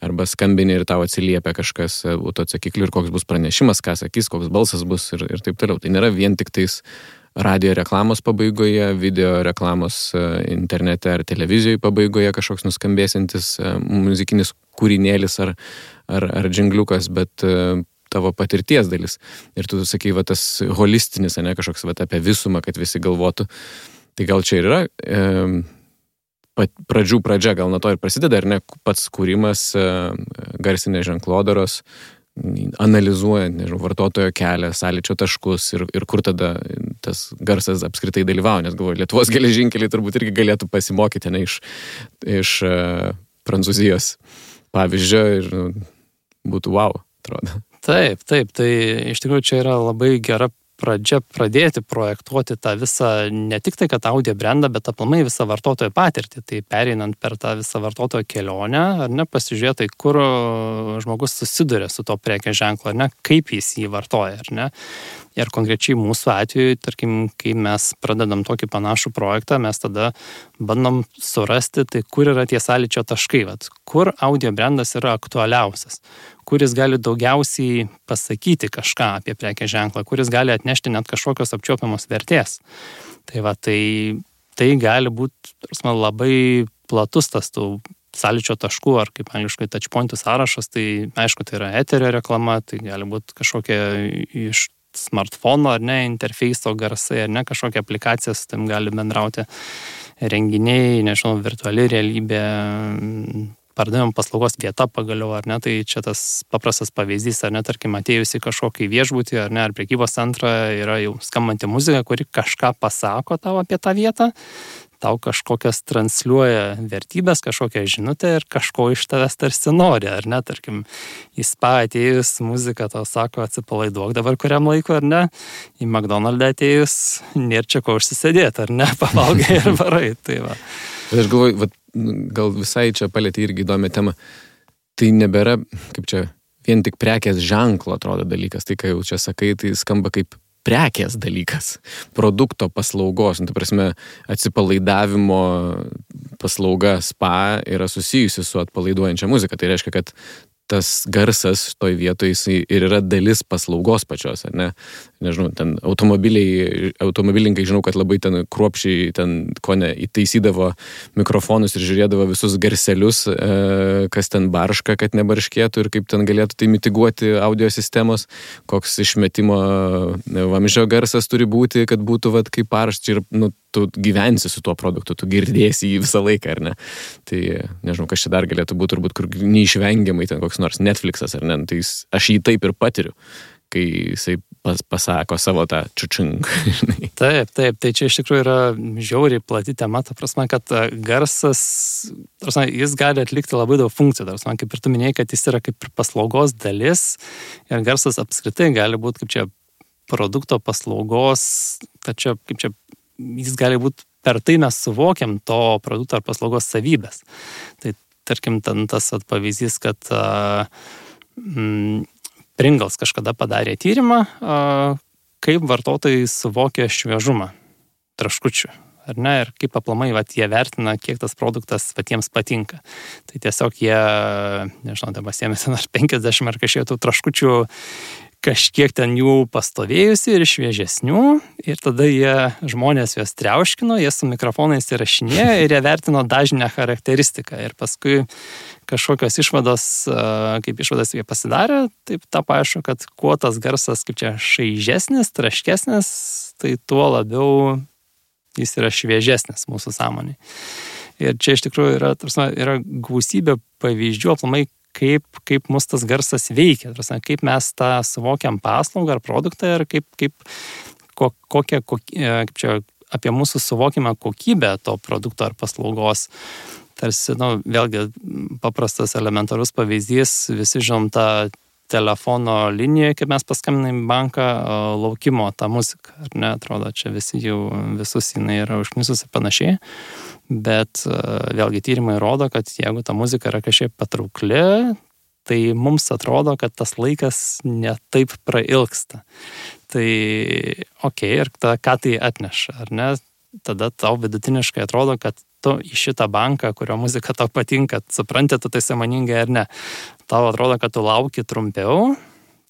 [0.05, 4.85] Arba skambini ir tau atsiliepia kažkas autoatsakikliu ir koks bus pranešimas, ką sakys, koks balsas
[4.85, 5.81] bus ir, ir taip toliau.
[5.81, 6.83] Tai nėra vien tik tais
[7.35, 15.39] radio reklamos pabaigoje, video reklamos e, internete ar televizijoje pabaigoje kažkoks nuskambėsintis e, muzikinis kūrinėlis
[15.45, 15.55] ar,
[16.13, 19.19] ar, ar džingliukas, bet e, tavo patirties dalis.
[19.57, 20.43] Ir tu sakai, va tas
[20.77, 23.49] holistinis, ne kažkoks va apie visumą, kad visi galvotų.
[24.13, 25.63] Tai gal čia ir yra e,
[26.61, 29.87] pradžių pradžia, gal nuo to ir prasideda, ar ne pats kūrimas e,
[30.63, 31.81] garsinės ženklodaros,
[32.81, 36.55] analizuojant, nežinau, vartotojo kelią, sąlyčio taškus ir, ir kur tada
[37.05, 41.59] tas garsas apskritai dalyvauja, nes galvoju, Lietuvos geležinkeliai turbūt irgi galėtų pasimokyti ne iš,
[42.41, 43.13] iš uh,
[43.49, 44.15] Prancūzijos
[44.73, 45.67] pavyzdžio ir nu,
[46.49, 47.61] būtų wow, atrodo.
[47.85, 48.71] Taip, taip, tai
[49.13, 50.49] iš tikrųjų čia yra labai gera
[50.83, 55.93] pradžia pradėti projektuoti tą visą, ne tik tai, kad audio brandą, bet aplamai visą vartotojo
[55.95, 56.43] patirtį.
[56.49, 60.19] Tai pereinant per tą visą vartotojo kelionę, ar ne, pasižiūrėti, kur
[61.05, 64.71] žmogus susiduria su to prekės ženklu, ar ne, kaip jis jį vartoja, ar ne.
[65.39, 70.11] Ir konkrečiai mūsų atveju, tarkim, kai mes pradedam tokį panašų projektą, mes tada
[70.61, 76.03] bandom surasti, tai kur yra tie sąlyčio taškai, vat, kur audio brandas yra aktualiausias,
[76.49, 82.59] kuris gali daugiausiai pasakyti kažką apie prekės ženklą, kuris gali atnešti net kažkokios apčiopiamos vertės.
[83.31, 84.21] Tai va, tai,
[84.59, 86.37] tai gali būti, tarsi, labai
[86.91, 87.79] platus tas tų
[88.17, 90.85] sąlyčio taškų, ar kaip angliškai touchpointų sąrašas, tai
[91.17, 93.81] aišku, tai yra eterio reklama, tai gali būti kažkokia
[94.51, 94.67] iš
[94.99, 99.47] smartfono ar ne interfeiso garsai, ar ne kažkokia aplikacija su tam gali bendrauti
[100.23, 102.43] renginiai, nežinau, virtuali realybė,
[103.75, 108.41] pardavimo paslaugos vieta pagaliau, ar ne, tai čia tas paprastas pavyzdys, ar ne, tarkim, atėjusi
[108.45, 113.59] kažkokį viešbutį, ar ne, ar prekybos centrą yra jau skambanti muzika, kuri kažką pasako tau
[113.63, 114.31] apie tą vietą,
[115.03, 120.83] tau kažkokias transliuoja vertybės, kažkokią žinutę ir kažko iš tavęs tarsi nori, ar ne, tarkim,
[121.35, 125.23] į spa atėjus muzika tau sako atsipalaiduok dabar kuriam laikui, ar ne,
[125.83, 126.97] į McDonald's atėjus
[127.39, 130.13] nėra čia ko užsisėdėti, ar ne, pavalgai ir varai.
[130.23, 130.57] Tai va.
[131.13, 134.15] Aš galvoju, nu, gal visai čia palėtė irgi įdomią temą.
[134.99, 135.57] Tai nebėra,
[135.97, 136.23] kaip čia,
[136.67, 138.67] vien tik prekės ženklo atrodo dalykas.
[138.69, 141.77] Tai, ką jau čia sakai, tai skamba kaip prekės dalykas,
[142.17, 143.89] produkto paslaugos, nu, tai prasme,
[144.31, 145.43] atsipalaidavimo
[146.43, 149.59] paslauga spa yra susijusi su atpalaiduojančia muzika.
[149.59, 150.15] Tai reiškia, kad
[150.73, 154.71] tas garsas toj vietoje jisai ir yra dalis paslaugos pačios, ne?
[155.23, 160.73] Nežinau, ten automobiliai, automobilinkai žinau, kad labai ten kruopšiai ten ko ne įtaisydavo
[161.19, 166.59] mikrofonus ir žiūrėdavo visus garselius, e, kas ten barška, kad nebarškėtų ir kaip ten galėtų
[166.59, 168.27] tai mitiguoti audio sistemos,
[168.71, 169.59] koks išmetimo
[170.27, 174.75] vamžio garsas turi būti, kad būtų vad kaip paraščiai ir nu, tu gyvensi su tuo
[174.79, 176.75] produktu, tu girdėsi jį visą laiką, ar ne?
[177.29, 177.41] Tai
[177.87, 181.63] nežinau, kas čia dar galėtų būti, turbūt kur neišvengiamai ten koks nors Netflixas, ar ne?
[181.69, 183.15] Tai jis, aš jį taip ir patiriu,
[183.73, 186.47] kai jisai pas, pasako savo tą čiučing.
[187.21, 188.57] taip, taip, tai čia iš tikrųjų yra
[189.03, 191.63] žiauriai plati tema, ta prasme, kad e, garsas,
[192.43, 195.45] prasme, jis gali atlikti labai daug funkcijų, ta prasme, kaip ir tu minėjai, kad jis
[195.51, 197.05] yra kaip ir paslaugos dalis
[197.71, 199.49] ir garsas apskritai gali būti kaip čia
[200.11, 201.43] produkto paslaugos,
[202.05, 202.73] tačiau kaip čia
[203.19, 207.23] jis gali būti, per tai mes suvokiam to produkto ar paslaugos savybės.
[207.83, 207.97] Tai
[208.29, 210.71] tarkim, ten tas at, pavyzdys, kad uh,
[211.39, 212.05] mm,
[212.63, 214.21] Pringles kažkada padarė tyrimą,
[215.43, 217.51] kaip vartotojai suvokia šviežumą
[218.21, 218.71] traškučių.
[219.11, 222.79] Ar ne, ir kaip aplamai vat, jie vertina, kiek tas produktas patiems patinka.
[223.27, 223.97] Tai tiesiog jie,
[224.87, 227.57] nežinau, dabar sėmėsi ar 50 ar kažkiek tų traškučių
[228.43, 231.23] kažkiek ten jų pastovėjusių ir šviežesnių
[231.63, 232.35] ir tada jie
[232.67, 238.25] žmonės juos triauškino, jie su mikrofonais įrašinėjo ir jie vertino dažnę charakteristiką ir paskui
[238.93, 239.85] kažkokios išvados,
[240.65, 246.11] kaip išvadas jie pasidarė, taip tą paaišku, kad kuo tas garsas kaip čia šaižesnis, traškesnis,
[246.61, 247.81] tai tuo labiau
[248.61, 250.37] jis yra šviežesnis mūsų sąmonė.
[251.23, 254.65] Ir čia iš tikrųjų yra, tarsi, yra gausybė pavyzdžių, aplamai,
[254.97, 259.87] kaip, kaip mus tas garsas veikia, prasme, kaip mes tą suvokiam paslaugą ar produktą ir
[259.89, 260.35] kaip, kaip
[261.19, 262.79] ko, kokią, kokie, kaip čia,
[263.13, 266.29] apie mūsų suvokimą kokybę to produkto ar paslaugos.
[267.03, 268.07] Tarsi, nu, vėlgi,
[268.63, 271.27] paprastas elementarus pavyzdys, visi žinom tą
[271.93, 274.47] telefono linijoje, kaip mes paskambinam į banką,
[275.03, 277.67] laukimo tą muziką, ar ne, atrodo, čia visi jau
[277.99, 279.77] visus jinai yra užknisus ir panašiai.
[280.53, 281.05] Bet
[281.59, 284.95] vėlgi tyrimai rodo, kad jeigu ta muzika yra kažkiek patraukli,
[285.49, 289.25] tai mums atrodo, kad tas laikas netaip prailgsta.
[289.93, 290.09] Tai
[291.05, 293.09] ok, ir ta, ką tai atneša, ar ne?
[293.67, 298.71] Tada tau vidutiniškai atrodo, kad tu į šitą banką, kurio muzika tau patinka, supranti tu
[298.73, 299.65] tai samoningai ar ne.
[300.31, 302.15] Tau atrodo, kad tu lauki trumpiau,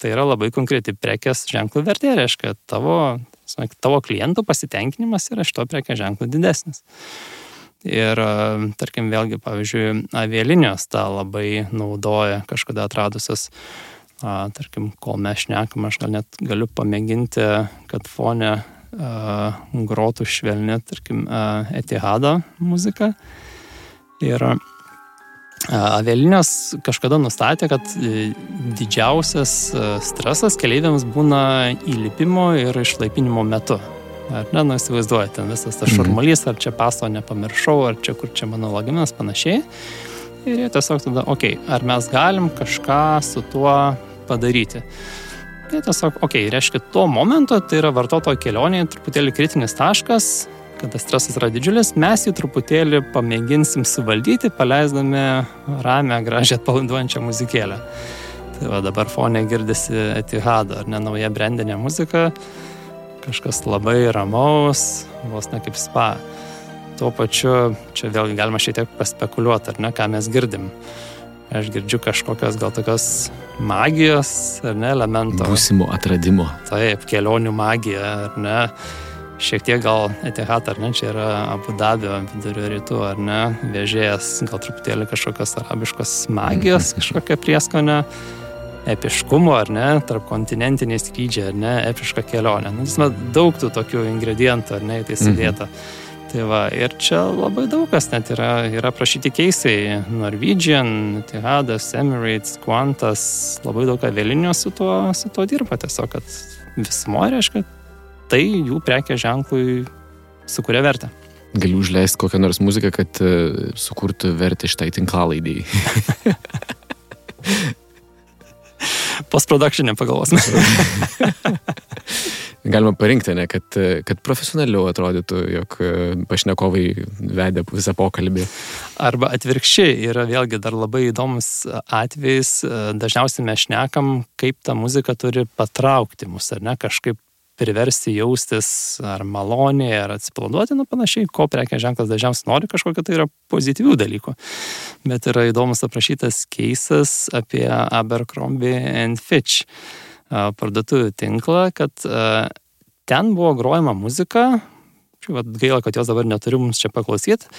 [0.03, 3.21] tai yra labai konkreti prekės ženklų vertė, reiškia, tavo,
[3.79, 6.83] tavo klientų pasitenkinimas yra šito prekės ženklų didesnis.
[7.83, 8.19] Ir,
[8.79, 13.49] tarkim, vėlgi, pavyzdžiui, avialinijos tą labai naudoja kažkada atradusios,
[14.23, 17.49] a, tarkim, kol mes šnekam, aš gal net galiu pamėginti,
[17.91, 18.55] kad fone
[18.99, 23.13] a, grotų švelni, tarkim, a, Etihado muzika.
[24.23, 24.53] Ir a,
[25.71, 28.31] avialinijos kažkada nustatė, kad e,
[28.79, 29.57] didžiausias
[30.03, 31.43] stresas keleiviams būna
[31.87, 33.79] įlipimo ir išlaipinimo metu.
[34.33, 35.97] Ar ne, nu įsivaizduojate, ten visas tas mhm.
[35.99, 39.61] šurmulys, ar čia paso nepamiršau, ar čia kur čia mano lagaminas, panašiai.
[40.43, 43.75] Ir jie tiesiog tada, okei, okay, ar mes galim kažką su tuo
[44.27, 44.83] padaryti.
[45.73, 50.27] Tai tiesiog, okei, okay, reiškia, tuo momentu tai yra vartotojo kelionė truputėlį kritinis taškas,
[50.83, 55.23] kada stresas yra didžiulis, mes jį truputėlį pamėginsim suvaldyti, paleisdami
[55.87, 57.79] ramę, gražią atpalaiduojančią muzikėlę.
[58.59, 62.29] Tai va dabar fonė girdisi Etihado, ar ne nauja brandinė muzika
[63.25, 66.11] kažkas labai ramaus, vos ne kaip spa.
[67.01, 70.69] Tuo pačiu, čia vėlgi galima šiek tiek paspekuliuoti, ar ne, ką mes girdim.
[71.53, 73.07] Aš girdžiu kažkokios gal tokios
[73.61, 74.31] magijos,
[74.65, 75.45] ar ne, elemento.
[75.45, 76.47] Būsimo atradimo.
[76.71, 78.59] Taip, kelionių magija, ar ne.
[79.43, 83.41] Šiek tiek gal Etihad, ar ne, čia yra Abu Dabio vidurio rytų, ar ne,
[83.75, 87.99] vežėjas, gal truputėlį kažkokios arabiškos magijos, kažkokia prieskonė
[88.95, 92.73] epiškumo, ar ne, tarp kontinentiniai skrydžiai, ar ne, epiška kelionė.
[92.79, 95.69] Nu, daug tų tokių ingredientų, ar ne, tai sudėta.
[95.69, 96.01] Mhm.
[96.33, 100.01] Tai va, ir čia labai daug kas net yra, yra prašyti keisai.
[100.17, 103.25] Norwegian, Tihadas, Emirates, Qantas,
[103.67, 105.77] labai daug avialinijų su tuo, su tuo dirba.
[105.77, 106.25] Tiesiog, kad
[106.79, 107.61] vismo reiškia,
[108.33, 109.85] tai jų prekė ženklui
[110.49, 111.11] sukuria vertę.
[111.53, 115.69] Galiu užleisti kokią nors muziką, kad uh, sukurtų vertę šitai tinklalaidėjai.
[119.33, 120.41] Post-production'e pagalvosime.
[122.63, 123.75] Galima parinkti, ne, kad,
[124.07, 125.77] kad profesionaliau atrodytų, jog
[126.31, 126.85] pašnekovai
[127.19, 128.45] vedė visą pokalbį.
[129.03, 132.61] Arba atvirkščiai yra vėlgi dar labai įdomus atvejis.
[133.03, 137.19] Dažniausiai mes šnekam, kaip ta muzika turi patraukti mus, ar ne, kažkaip
[137.59, 138.69] priversti jaustis
[139.05, 143.99] ar maloniai, ar atsipalaiduoti, nu panašiai, ko prekės ženklas dažniausiai nori kažkokio tai yra pozityvių
[144.01, 144.37] dalykų.
[145.11, 149.67] Bet yra įdomus aprašytas keisas apie Abercrombie and Fitch
[150.33, 151.93] parduotuvių tinklą, kad
[153.09, 154.47] ten buvo grojama muzika,
[155.29, 157.51] gaila, kad jos dabar neturiu mums čia paklausyti,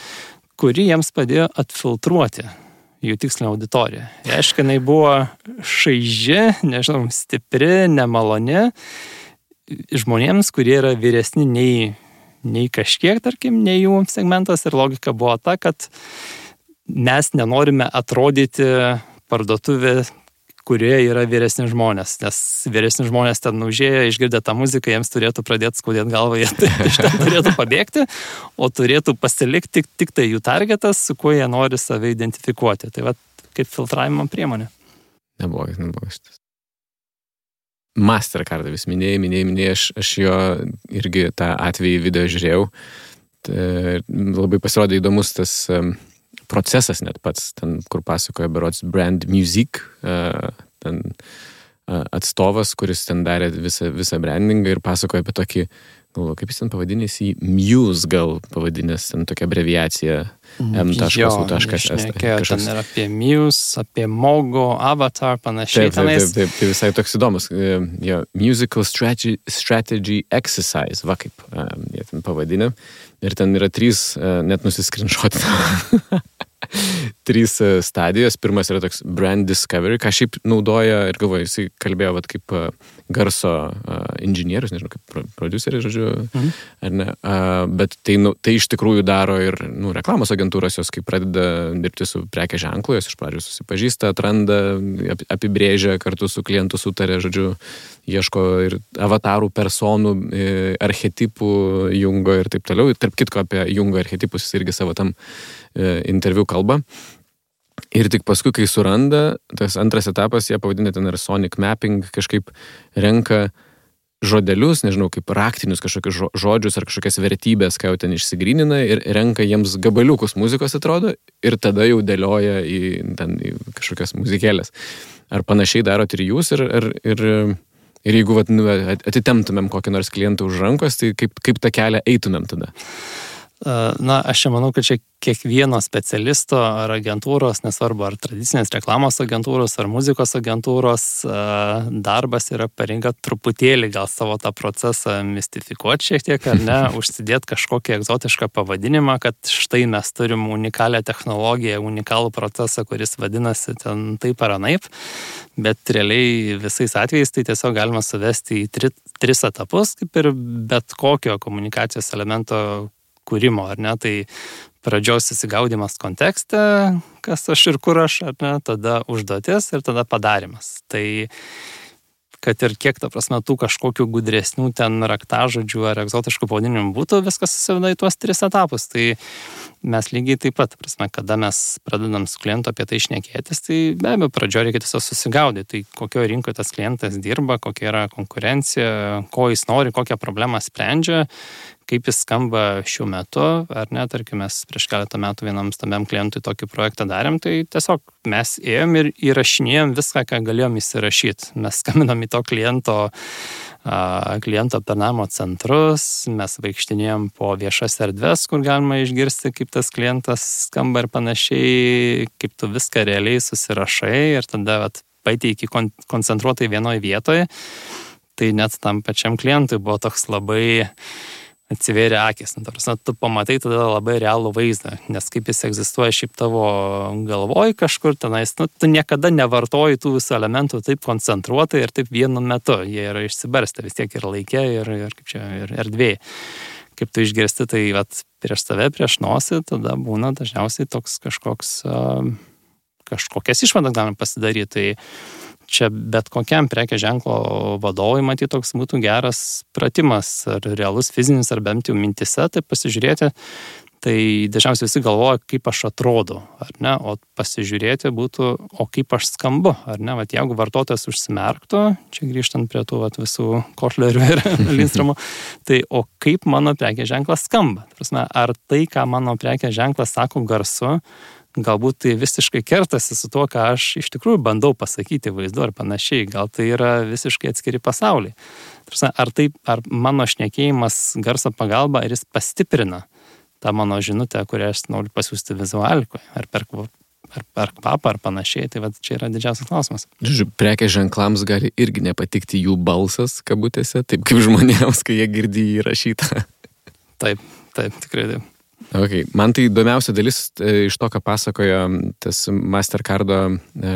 [0.59, 2.47] kuri jiems padėjo atfiltruoti
[3.03, 4.05] jų tikslinę auditoriją.
[4.29, 5.11] Reiškia, jinai buvo
[5.67, 8.69] šaiži, nežinau, stipri, nemaloni
[9.93, 11.91] žmonėms, kurie yra vyresni nei,
[12.47, 15.89] nei kažkiek, tarkim, nei jų segmentas ir logika buvo ta, kad
[16.87, 18.67] mes nenorime atrodyti
[19.31, 20.03] parduotuvė,
[20.67, 22.37] kurie yra vyresni žmonės, nes
[22.71, 26.47] vyresni žmonės ten užėję, išgirdę tą muziką, jiems turėtų pradėti skaudėti galvą, jie
[26.89, 28.05] iš ten turėtų pabėgti,
[28.55, 32.91] o turėtų pasilikti tik, tik tai jų targetas, su kuo jie nori save identifikuoti.
[32.95, 33.15] Tai va
[33.53, 34.69] kaip filtravimo priemonė.
[35.43, 36.39] Neblogas, neblogas šitas.
[37.93, 40.37] Mastercard vis minėjai, minėjai, minėjai, aš, aš jo
[40.89, 42.63] irgi tą atvejį video žiūrėjau.
[43.43, 43.67] Tai
[44.07, 45.91] labai pasirodė įdomus tas um,
[46.51, 51.01] procesas net pats, ten, kur pasakoja Berots Brand Music, uh, ten
[51.87, 55.67] uh, atstovas, kuris ten darė visą, visą brandingą ir pasakoja apie tokį
[56.15, 60.17] galvoju, kaip jis ten pavadinęs į Muse gal pavadinęs, ten tokia abreviacija
[60.59, 61.17] m.u.s.
[62.49, 65.89] Ten ir apie Muse, apie Mogo, Avatar, panašiai.
[65.89, 67.49] Taip, taip, taip, taip, tai visai toks įdomus.
[67.51, 67.73] E,
[68.05, 72.71] jo, musical strategy, strategy exercise, va kaip um, jie ten pavadinę.
[73.23, 76.21] Ir ten yra trys, uh, net nusiskrinšotinę.
[77.27, 78.37] trys e, stadijos.
[78.41, 82.65] Pirmas yra toks brand discovery, ką šiaip naudoja ir galvoju, jisai kalbėjo vat, kaip e,
[83.13, 86.51] garso uh, inžinierius, nežinau, kaip produceris, žodžiu, mhm.
[86.87, 87.07] ar ne.
[87.77, 92.07] Bet tai, nu, tai iš tikrųjų daro ir nu, reklamos agentūros, jos kai pradeda dirbti
[92.09, 94.59] su prekė ženklu, jos iš pradžių susipažįsta, atranda,
[95.35, 97.51] apibrėžia, kartu su klientu sutarė, žodžiu,
[98.09, 100.47] ieško ir avatarų, personų, e,
[100.83, 101.51] archetipų
[101.95, 102.91] jungo ir taip toliau.
[102.97, 105.15] Tarp kitko apie jungo archetipus jis irgi savo tam e,
[105.75, 106.81] interviu kalba.
[107.93, 112.49] Ir tik paskui, kai suranda, tas antras etapas, jie pavadina ten ir Sonic Mapping, kažkaip
[112.97, 113.47] renka
[114.23, 119.43] žodelius, nežinau, kaip raktinius kažkokius žodžius ar kažkokias vertybės, ką jau ten išsigrynina ir renka
[119.45, 121.13] jiems gabaliukus muzikos atrodo
[121.43, 122.79] ir tada jau dėlioja į,
[123.19, 124.71] ten, į kažkokias muzikėlės.
[125.33, 127.25] Ar panašiai darot ir jūs ir, ir, ir,
[128.07, 128.65] ir jeigu vat, nu,
[128.95, 132.71] atitemtumėm kokį nors klientą už rankos, tai kaip, kaip tą kelią eitumėm tada?
[133.63, 139.77] Na, aš čia manau, kad čia kiekvieno specialisto ar agentūros, nesvarbu ar tradicinės reklamos agentūros
[139.79, 141.05] ar muzikos agentūros
[142.03, 147.95] darbas yra paringa truputėlį gal savo tą procesą mistifikuoti šiek tiek, ar ne, užsidėti kažkokį
[148.01, 154.57] egzotišką pavadinimą, kad štai mes turim unikalią technologiją, unikalų procesą, kuris vadinasi ten taip ar
[154.57, 154.89] anaip,
[155.55, 158.91] bet realiai visais atvejais tai tiesiog galima suvesti į tri,
[159.23, 160.33] tris etapus, kaip ir
[160.67, 162.59] bet kokio komunikacijos elemento
[163.33, 163.97] kūrimo, ar ne?
[163.97, 164.15] Tai
[164.83, 166.63] pradžios įsigaudimas kontekste,
[167.25, 170.77] kas aš ir kur aš, ar ne, tada užduotis ir tada padarimas.
[170.91, 171.05] Tai
[172.43, 177.53] kad ir kiek, ta prasme, tų kažkokių gudresnių ten raktažodžių ar egzotiškų pavadinimų būtų, viskas
[177.55, 178.89] susiveda į tuos tris etapus.
[178.91, 179.05] Tai
[179.93, 184.11] mes lygiai taip pat, prasme, kada mes pradedam su klientu apie tai išnekėtis, tai be
[184.11, 188.91] abejo, pradžioje reikia tiesiog susigaudyti, tai kokioje rinkoje tas klientas dirba, kokia yra konkurencija,
[189.31, 191.23] ko jis nori, kokią problemą sprendžia
[191.89, 196.41] kaip jis skamba šiuo metu, ar ne, tarkim, mes prieš keletą metų vienam stambiam klientui
[196.43, 201.53] tokį projektą darėm, tai tiesiog mes ėjom ir įrašinėjom viską, ką galėjom įsirašyti.
[201.63, 202.97] Mes skambinam į to kliento,
[204.43, 211.03] kliento aptarnavimo centrus, mes vaikštinėjom po viešas erdves, kur galima išgirsti, kaip tas klientas skamba
[211.03, 217.47] ir panašiai, kaip tu viską realiai susirašai ir tada vat, pateiki koncentruotai vienoje vietoje.
[218.33, 220.89] Tai net tam pačiam klientui buvo toks labai
[221.73, 222.55] atsivėrė akis.
[222.57, 226.65] Nu, tarsi, tu pamatai tada labai realų vaizdą, nes kaip jis egzistuoja šiaip tavo
[227.27, 232.43] galvoj kažkur tenais, nu, tu niekada nevartoji tų visų elementų taip koncentruotai ir taip vienu
[232.43, 232.79] metu.
[232.87, 236.21] Jie yra išsibarstę vis tiek ir laikė, ir, ir, kaip čia, ir erdvėje.
[236.93, 241.71] Kaip tu išgirsti, tai vat, prieš tave, prieš nosį, tada būna dažniausiai toks kažkoks,
[243.09, 244.69] kažkokias išvadas galima pasidaryti.
[244.73, 244.85] Tai
[245.73, 251.63] čia bet kokiam prekė ženklo vadovui matyti toks būtų geras pratimas, ar realus fizinis, ar
[251.65, 253.31] bent jau mintise, tai pasižiūrėti,
[254.03, 254.15] tai
[254.51, 258.49] dažniausiai visi galvoja, kaip aš atrodo, ar ne, o pasižiūrėti būtų,
[258.83, 263.19] o kaip aš skambu, ar ne, vat jeigu vartotojas užsimerktų, čia grįžtant prie tų vat,
[263.21, 264.43] visų kotlerių ir
[264.79, 265.15] Lindstromų,
[265.67, 270.43] tai o kaip mano prekė ženklas skamba, prasme, ar tai, ką mano prekė ženklas sako
[270.49, 270.97] garsu,
[271.53, 276.25] galbūt tai visiškai kertasi su tuo, ką aš iš tikrųjų bandau pasakyti vaizdu ar panašiai,
[276.29, 278.33] gal tai yra visiškai atskiri pasauliai.
[279.13, 283.03] Ar, taip, ar mano šnekėjimas garso pagalba, ar jis pastiprina
[283.63, 286.65] tą mano žinutę, kurią aš noriu pasiūsti vizualikoje, ar per,
[287.31, 290.07] ar per kvapą, ar panašiai, tai va, čia yra didžiausias klausimas.
[290.19, 295.69] Žiūrėjau, prekės ženklams gali irgi nepatikti jų balsas, kabutėse, taip kaip žmonėms, kai jie girdi
[295.79, 296.43] įrašytą.
[297.23, 297.45] Taip,
[297.77, 298.52] taip, tikrai taip.
[298.91, 299.23] Okay.
[299.37, 301.79] Man tai įdomiausia dalis e, iš to, ką pasakojo
[302.23, 303.95] tas Mastercardo e,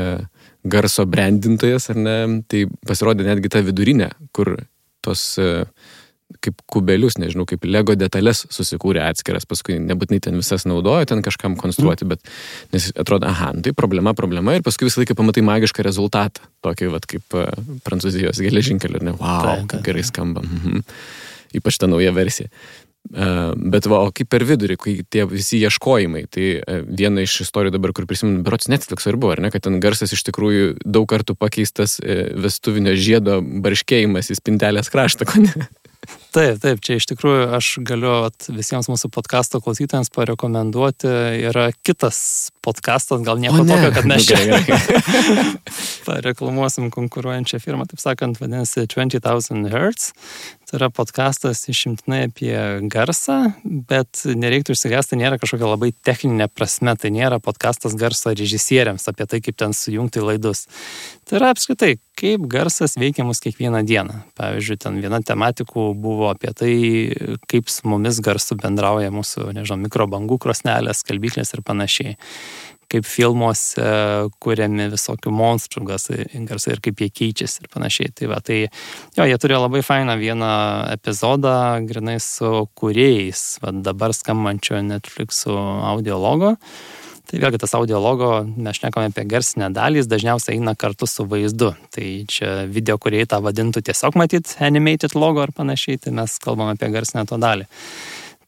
[0.68, 2.18] garso brandintojas, ar ne,
[2.50, 4.56] tai pasirodė netgi ta vidurinė, kur
[5.06, 5.68] tos e,
[6.44, 11.56] kaip kubelius, nežinau, kaip lego detalės susikūrė atskiras, paskui nebūtinai ten visas naudojo, ten kažkam
[11.60, 12.16] konstruoti, mm.
[12.16, 16.44] bet nes atrodo, aha, nu, tai problema, problema ir paskui visą laiką pamatai magišką rezultatą,
[16.66, 17.48] tokį, vat, kaip uh,
[17.88, 20.44] prancūzijos geležinkelio, ne, wow, kaip gerai skamba.
[20.44, 20.84] Mhm.
[21.58, 22.52] Ypač ta nauja versija.
[23.08, 26.48] Bet va, o kaip per vidurį, kai tie visi ieškojimai, tai
[26.88, 30.12] viena iš istorijų dabar, kur prisimenu, berots Netflix ar buvo, ar ne, kad ten garsas
[30.16, 35.70] iš tikrųjų daug kartų pakeistas vestuvinio žiedo barškėjimas į spintelės kraštą, ko ne?
[36.38, 41.10] Taip, taip, čia iš tikrųjų aš galiu at, visiems mūsų podkasto klausytojams parekomenduoti.
[41.50, 42.20] Yra kitas
[42.62, 43.72] podkastas, gal nieko ne.
[43.72, 44.38] tokio, kad mes čia
[46.08, 50.12] pareklamuosim konkuruojančią firmą, taip sakant, vadinasi 20,000 Hz.
[50.68, 52.54] Tai yra podkastas išimtinai apie
[52.92, 59.30] garsą, bet nereiktų išsigąsti, nėra kažkokia labai techninė prasme, tai nėra podkastas garso režisieriams apie
[59.32, 60.66] tai, kaip ten sujungti laidus.
[61.24, 64.20] Tai yra apskritai, kaip garsas veikia mus kiekvieną dieną.
[64.36, 66.74] Pavyzdžiui, ten viena tematikų buvo apie tai,
[67.50, 72.18] kaip su mumis garsu bendrauja mūsų, nežinau, mikrobangų krosnelės, kalbyklės ir panašiai
[72.92, 73.88] kaip filmuose
[74.44, 78.14] kuriami visokių monstrų garsai, ir kaip jie keičiasi ir panašiai.
[78.16, 80.52] Tai, va, tai jo, jie turėjo labai fainą vieną
[80.96, 81.58] epizodą,
[81.88, 85.58] grinai su kuriejais, va, dabar skambančio Netflix'o
[85.92, 86.56] audio logo.
[87.28, 91.26] Tai vėlgi tas audio logo, mes šnekame apie garsinę dalį, jis dažniausiai eina kartu su
[91.28, 91.74] vaizdu.
[91.92, 96.78] Tai čia video kuriejai tą vadintų tiesiog matyt animated logo ar panašiai, tai mes kalbame
[96.78, 97.68] apie garsinę to dalį.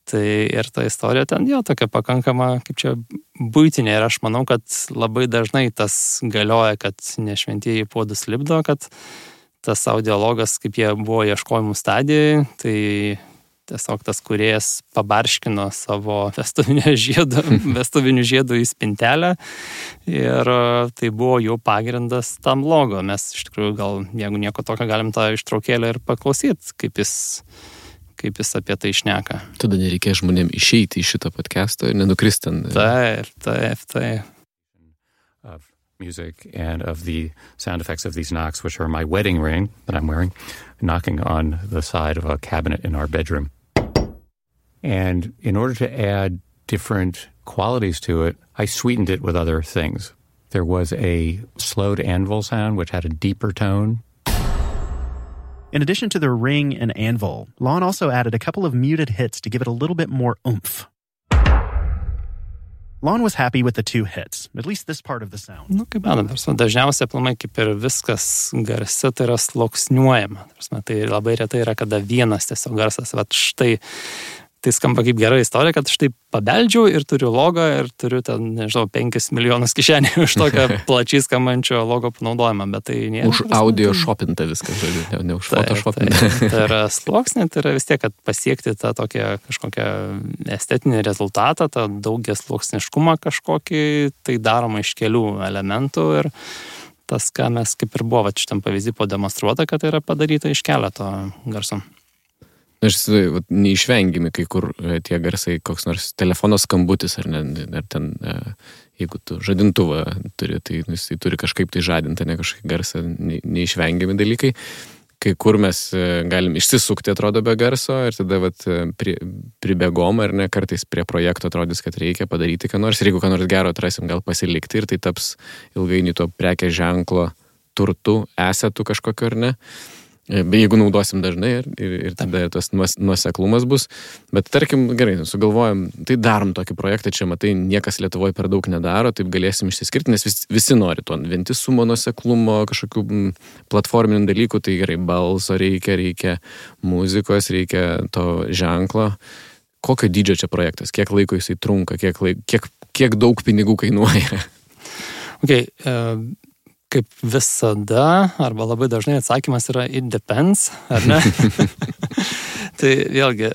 [0.09, 2.95] Tai ir ta istorija ten jo tokia pakankama, kaip čia
[3.36, 4.63] būtinė ir aš manau, kad
[4.95, 8.88] labai dažnai tas galioja, kad nešventieji puodus lipdo, kad
[9.61, 12.77] tas audiologas, kaip jie buvo ieškojimų stadijoje, tai
[13.70, 17.43] tiesiog tas kuriejas pabarškino savo vestuvinio žiedo,
[17.78, 19.34] vestuvinių žiedų į spintelę
[20.09, 20.53] ir
[20.99, 23.03] tai buvo jų pagrindas tam logo.
[23.05, 27.13] Mes iš tikrųjų gal, jeigu nieko tokio, galim tą ištraukėlę ir paklausyti, kaip jis
[28.20, 29.39] kaip jis apie tai šneka.
[29.61, 32.65] Tada nereikia žmonėm išeiti iš šito podcast'o ir nenukristi ten.
[32.74, 34.36] Taip, taip, taip.
[35.99, 39.95] Music and of the sound effects of these knocks, which are my wedding ring that
[39.95, 40.32] I'm wearing,
[40.82, 43.51] knocking on the side of a cabinet in our bedroom.
[44.84, 50.13] And in order to add different qualities to it, I sweetened it with other things.
[50.51, 54.03] There was a slowed anvil sound, which had a deeper tone
[55.71, 59.39] in addition to the ring and anvil, Lon also added a couple of muted hits
[59.41, 60.88] to give it a little bit more oomph.
[63.01, 65.69] Lon was happy with the two hits, at least this part of the sound.
[65.69, 66.27] Nu, kaip matom,
[66.59, 70.49] dažniausiai aplamai kaip ir viskas garse tai yra sloksniuojama.
[70.84, 73.77] Tai labai retai yra, kada vienas tiesiog garsas, va štai
[74.60, 78.89] tai skamba kaip gera istorija, kad štai pabeldžiau ir turiu logą ir turiu ten, nežinau,
[78.91, 83.32] 5 milijonus kišenį už tokią plačiai skambančio logo panaudojimą, bet tai nėra.
[83.32, 85.51] Už audio šopinta viskas, žodžiu, ne, ne už.
[85.53, 86.10] Tai, tai,
[86.51, 89.88] tai yra sluoksnė, tai yra vis tiek, kad pasiekti tą tokią kažkokią
[90.57, 93.86] estetinį rezultatą, tą daugias sluoksniškumą kažkokį,
[94.28, 96.34] tai daroma iš kelių elementų ir
[97.10, 101.07] tas, ką mes kaip ir buvo šitam pavyzdį pademonstruota, kad tai yra padaryta iš keleto
[101.49, 101.80] garsų.
[102.80, 108.13] Įsivaizduoju, neišvengiami kai kur e, tie garsai, koks nors telefono skambutis ar, ne, ar ten,
[108.23, 108.53] e,
[109.01, 110.05] jeigu tu žadintuvą
[110.39, 114.53] turi, tai jis tai turi kažkaip tai žadinti, ne kažkokį garsą, neišvengiami dalykai.
[115.19, 118.63] Kai kur mes e, galim išsisukti, atrodo, be garso ir tada vat,
[118.95, 119.17] pri,
[119.59, 123.36] pribėgom ar ne, kartais prie projekto atrodys, kad reikia padaryti ką nors ir jeigu ką
[123.36, 125.34] nors gero atrasim, gal pasilikti ir tai taps
[125.75, 127.34] ilgainiui to prekės ženklo
[127.75, 129.55] turtu, esetų kažkokiu ar ne.
[129.59, 129.98] Uh,
[130.30, 133.88] Jeigu naudosim dažnai ir, ir, ir tada tas nuoseklumas bus.
[134.36, 139.09] Bet tarkim, gerai, sugalvojom, tai darom tokį projektą, čia matai, niekas Lietuvoje per daug nedaro,
[139.15, 143.23] taip galėsim išsiskirti, nes vis, visi nori to vientisumo, nuoseklumo, kažkokių
[143.73, 146.36] platforminių dalykų, tai gerai, balso reikia, reikia
[146.86, 149.15] muzikos, reikia to ženklo.
[149.82, 154.43] Kokio dydžio čia projektas, kiek laiko jisai trunka, kiek, laik, kiek, kiek daug pinigų kainuoja?
[155.39, 156.19] Okay, uh
[156.89, 161.19] kaip visada, arba labai dažnai atsakymas yra it depends, ar ne?
[162.79, 163.51] tai vėlgi,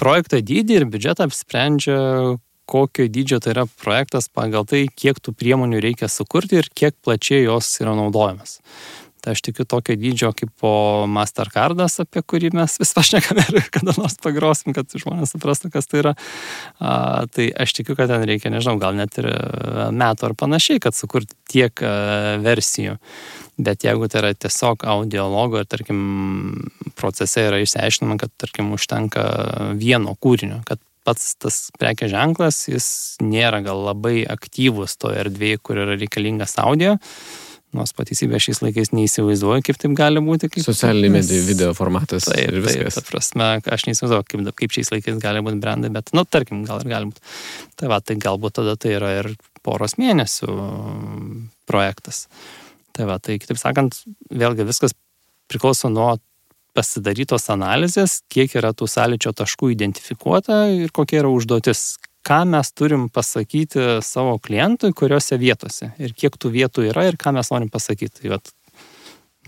[0.00, 1.98] projekto dydį ir biudžetą apsprendžia,
[2.68, 7.44] kokio dydžio tai yra projektas pagal tai, kiek tų priemonių reikia sukurti ir kiek plačiai
[7.44, 8.58] jos yra naudojamas.
[9.24, 10.70] Tai aš tikiu tokio dydžio kaip po
[11.08, 16.02] Mastercardas, apie kurį mes vis pašnekame ir kada nors pagrosim, kad žmonės suprastų, kas tai
[16.02, 16.12] yra.
[16.76, 19.30] A, tai aš tikiu, kad ten reikia, nežinau, gal net ir
[19.96, 21.94] metų ar panašiai, kad sukurti tiek a,
[22.44, 22.98] versijų.
[23.64, 26.02] Bet jeigu tai yra tiesiog audiologo ir, tarkim,
[27.00, 29.24] procese yra išsiaiškinama, kad, tarkim, užtenka
[29.80, 32.90] vieno kūrinio, kad pats tas prekės ženklas, jis
[33.24, 36.98] nėra gal labai aktyvus toje erdvėje, kur yra reikalingas audio.
[37.74, 40.50] Nors pateisybė šiais laikais neįsivaizduoju, kaip taip gali būti.
[40.62, 42.28] Socialiniai medijai video formatas.
[42.30, 42.94] Taip, ir viskas.
[42.94, 46.62] Taip, ta prasme, aš neįsivaizduoju, kaip, kaip šiais laikais gali būti brandai, bet, nu, tarkim,
[46.68, 47.24] gal ir gali būti.
[47.80, 49.32] Tai va, tai galbūt tada tai yra ir
[49.66, 50.54] poros mėnesių
[51.66, 52.28] projektas.
[52.94, 53.98] Tai va, tai kitaip sakant,
[54.30, 54.94] vėlgi viskas
[55.50, 56.14] priklauso nuo
[56.74, 61.94] pasidarytos analizės, kiek yra tų sąlyčio taškų identifikuota ir kokia yra užduotis,
[62.24, 67.34] ką mes turim pasakyti savo klientui, kuriuose vietose ir kiek tų vietų yra ir ką
[67.36, 68.24] mes norim pasakyti.
[68.24, 68.40] Tai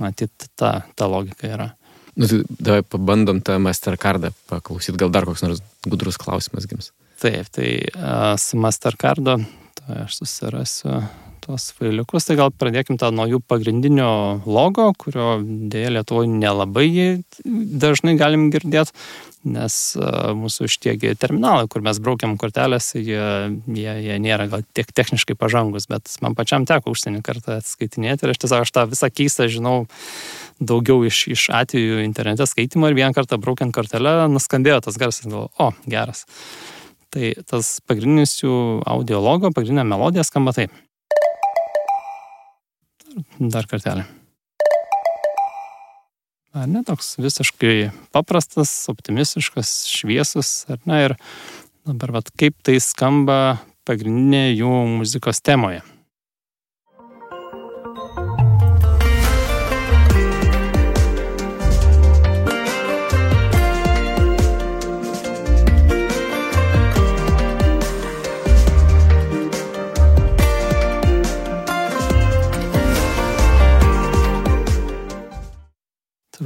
[0.01, 1.71] matyt, ta, ta logika yra.
[2.17, 6.93] Nu, tai davai pabandom tą Mastercardą paklausyti, gal dar koks nors gudrus klausimas gims.
[7.21, 9.39] Taip, tai uh, su Mastercardo,
[9.81, 11.01] tai aš susirasiu
[11.47, 14.11] tuos failiukus, tai gal pradėkim tą nuo jų pagrindinio
[14.45, 16.91] logo, kurio dėja Lietuvoje nelabai
[17.47, 18.93] dažnai galim girdėti
[19.47, 23.23] nes uh, mūsų šitie terminalai, kur mes braukiam kortelės, jie,
[23.71, 28.35] jie, jie nėra gal tiek techniškai pažangus, bet man pačiam teko užsienį kartą atskaitinėti ir
[28.35, 29.77] aš tiesiog aš tą visą keistą žinau
[30.59, 35.53] daugiau iš, iš atvejų internete skaitimo ir vieną kartą braukiant kortelę nuskambėjo tas garsas, galvoju,
[35.63, 36.27] o, geras.
[37.15, 38.57] Tai tas pagrindinis jų
[38.89, 40.75] audio logo, pagrindinė melodija skamba taip.
[43.41, 44.05] Dar kartelį.
[46.57, 51.01] Ar ne toks visiškai paprastas, optimistiškas, šviesus, ar ne?
[51.05, 51.15] Ir
[51.89, 53.59] dabar, vat, kaip tai skamba
[53.89, 55.83] pagrindinė jų muzikos temoje.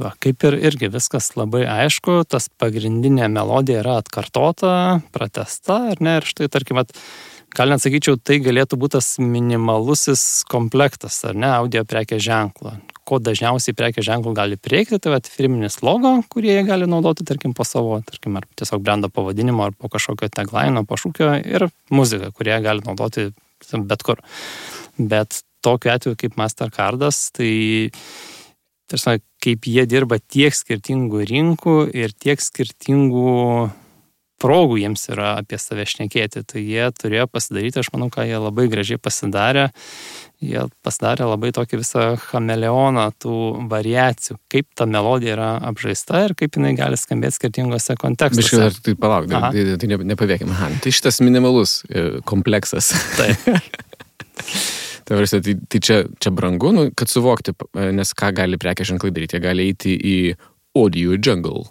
[0.01, 6.17] Va, kaip ir irgi viskas labai aišku, tas pagrindinė melodija yra atkartota, pratesta, ar ne?
[6.19, 6.93] Ir štai, tarkim, at,
[7.55, 12.77] gal net sakyčiau, tai galėtų būti tas minimalusis komplektas, ar ne, audio prekės ženklo.
[13.07, 17.65] Ko dažniausiai prekės ženklų gali prireikti, tai firminis logo, kurį jie gali naudoti, tarkim, po
[17.67, 22.57] savo, tarkim, ar tiesiog brendo pavadinimo, ar po kažkokio tagline, po šūkio ir muzika, kurie
[22.63, 23.31] gali naudoti
[23.71, 24.21] bet kur.
[24.97, 27.91] Bet tokiu atveju kaip Mastercardas, tai
[28.91, 33.71] tarsi, kaip jie dirba tiek skirtingų rinkų ir tiek skirtingų
[34.41, 36.43] progų jiems yra apie save šnekėti.
[36.47, 39.69] Tai jie turėjo pasidaryti, aš manau, ką jie labai gražiai pasidarė.
[40.41, 43.37] Jie pasidarė labai tokį visą chameleoną tų
[43.69, 48.47] variacijų, kaip ta melodija yra apžaista ir kaip jinai gali skambėti skirtingose kontekstuose.
[48.49, 50.57] Biškai dar tai palauk, tai, tai, tai nepavėkime.
[50.81, 52.95] Tai šitas minimalus e, kompleksas.
[53.19, 53.45] Taip.
[55.11, 59.35] Tai, tai, tai čia, čia brangu, nu, kad suvokti, nes ką gali prekė ženklai daryti.
[59.35, 60.17] Jie gali eiti į
[60.79, 61.65] audio jungle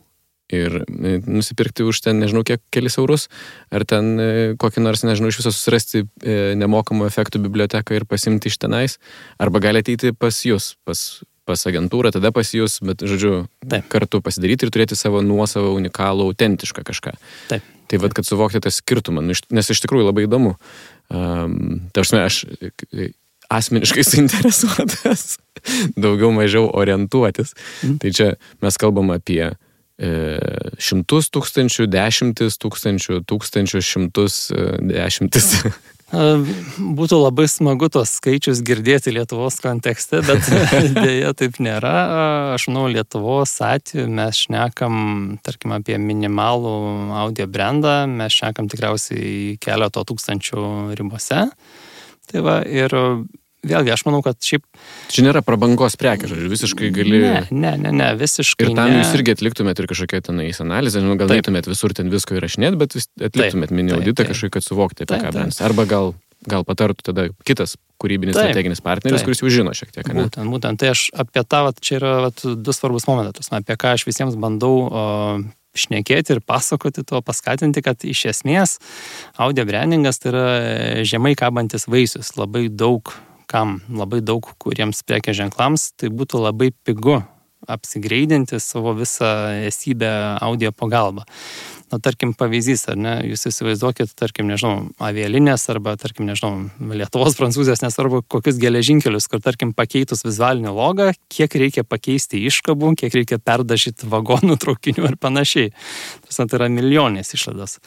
[0.50, 3.28] ir e, nusipirkti už ten, nežinau, kiek kelis eurus,
[3.72, 4.28] ar ten e,
[4.60, 8.98] kokį nors, nežinau, iš viso susirasti e, nemokamų efektų biblioteką ir pasimti iš tenais,
[9.40, 13.86] arba gali ateiti pas jūs, pas, pas agentūrą, tada pas jūs, bet, žodžiu, Taip.
[13.92, 17.14] kartu pasidaryti ir turėti savo nuosavą, unikalų, autentišką kažką.
[17.52, 17.76] Taip.
[17.90, 20.54] Tai vad, kad suvokti tą skirtumą, nu, nes iš tikrųjų labai įdomu.
[21.10, 22.36] Um, Tarsi aš
[23.50, 25.38] asmeniškai suinteresuotas,
[26.02, 27.54] daugiau mažiau orientuotis.
[27.82, 27.98] Mm.
[28.02, 28.28] Tai čia
[28.62, 30.10] mes kalbam apie e,
[30.80, 35.54] šimtus tūkstančių, dešimtis tūkstančių, tūkstančių, šimtus, e, dešimtis.
[36.10, 40.48] Būtų labai smagu tos skaičius girdėti Lietuvos kontekste, bet
[40.96, 41.92] dėja taip nėra.
[42.56, 44.96] Aš manau, Lietuvos atveju mes šnekam,
[45.46, 46.74] tarkim, apie minimalų
[47.20, 50.64] audio brandą, mes šnekam tikriausiai keleto tūkstančių
[50.98, 51.46] ribose.
[52.30, 52.94] Tai va, ir
[53.66, 54.64] vėlgi, aš manau, kad šiaip...
[55.12, 57.20] Čia nėra prabangos prekė, žodžiu, visiškai gali...
[57.20, 58.70] Ne, ne, ne, ne visiškai.
[58.70, 59.02] Ir tam ne.
[59.02, 62.98] jūs irgi atliktumėt ir kažkokią tenais analizę, nu, gal neįtumėt visur ten visko įrašinėti, bet
[63.30, 65.60] atliktumėt mini auditą kažkokį, kad suvokti apie ką brands.
[65.64, 66.14] Arba gal,
[66.48, 69.28] gal patartų tada kitas kūrybinis taip, strateginis partneris, taip.
[69.28, 70.08] kuris jau žino šiek tiek.
[70.08, 70.24] Ne?
[70.24, 73.94] Būtent, būtent, tai aš apie tą, vat, čia yra vat, du svarbus momentas, apie ką
[73.98, 75.06] aš visiems bandau o,
[75.76, 78.78] šnekėti ir pasakoti to, paskatinti, kad iš esmės
[79.40, 80.46] audio brandingas tai yra
[81.06, 83.12] žemai kabantis vaisius, labai daug
[83.50, 87.20] kam, labai daug kuriems prekės ženklams, tai būtų labai pigu
[87.70, 89.30] apsigreidinti savo visą
[89.68, 91.26] esybę audio pagalba
[91.90, 97.82] na, tarkim, pavyzdys, ar ne, jūs įsivaizduokit, tarkim, nežinau, avialinės arba, tarkim, nežinau, Lietuvos, Prancūzijos,
[97.84, 104.08] nesvarbu, kokius geležinkelius, kur, tarkim, pakeitus vizualinį logą, kiek reikia pakeisti iškabų, kiek reikia perdažyti
[104.10, 105.74] vagonų, traukinių ir panašiai.
[106.26, 107.78] Tas tai yra milijonės išlaidos.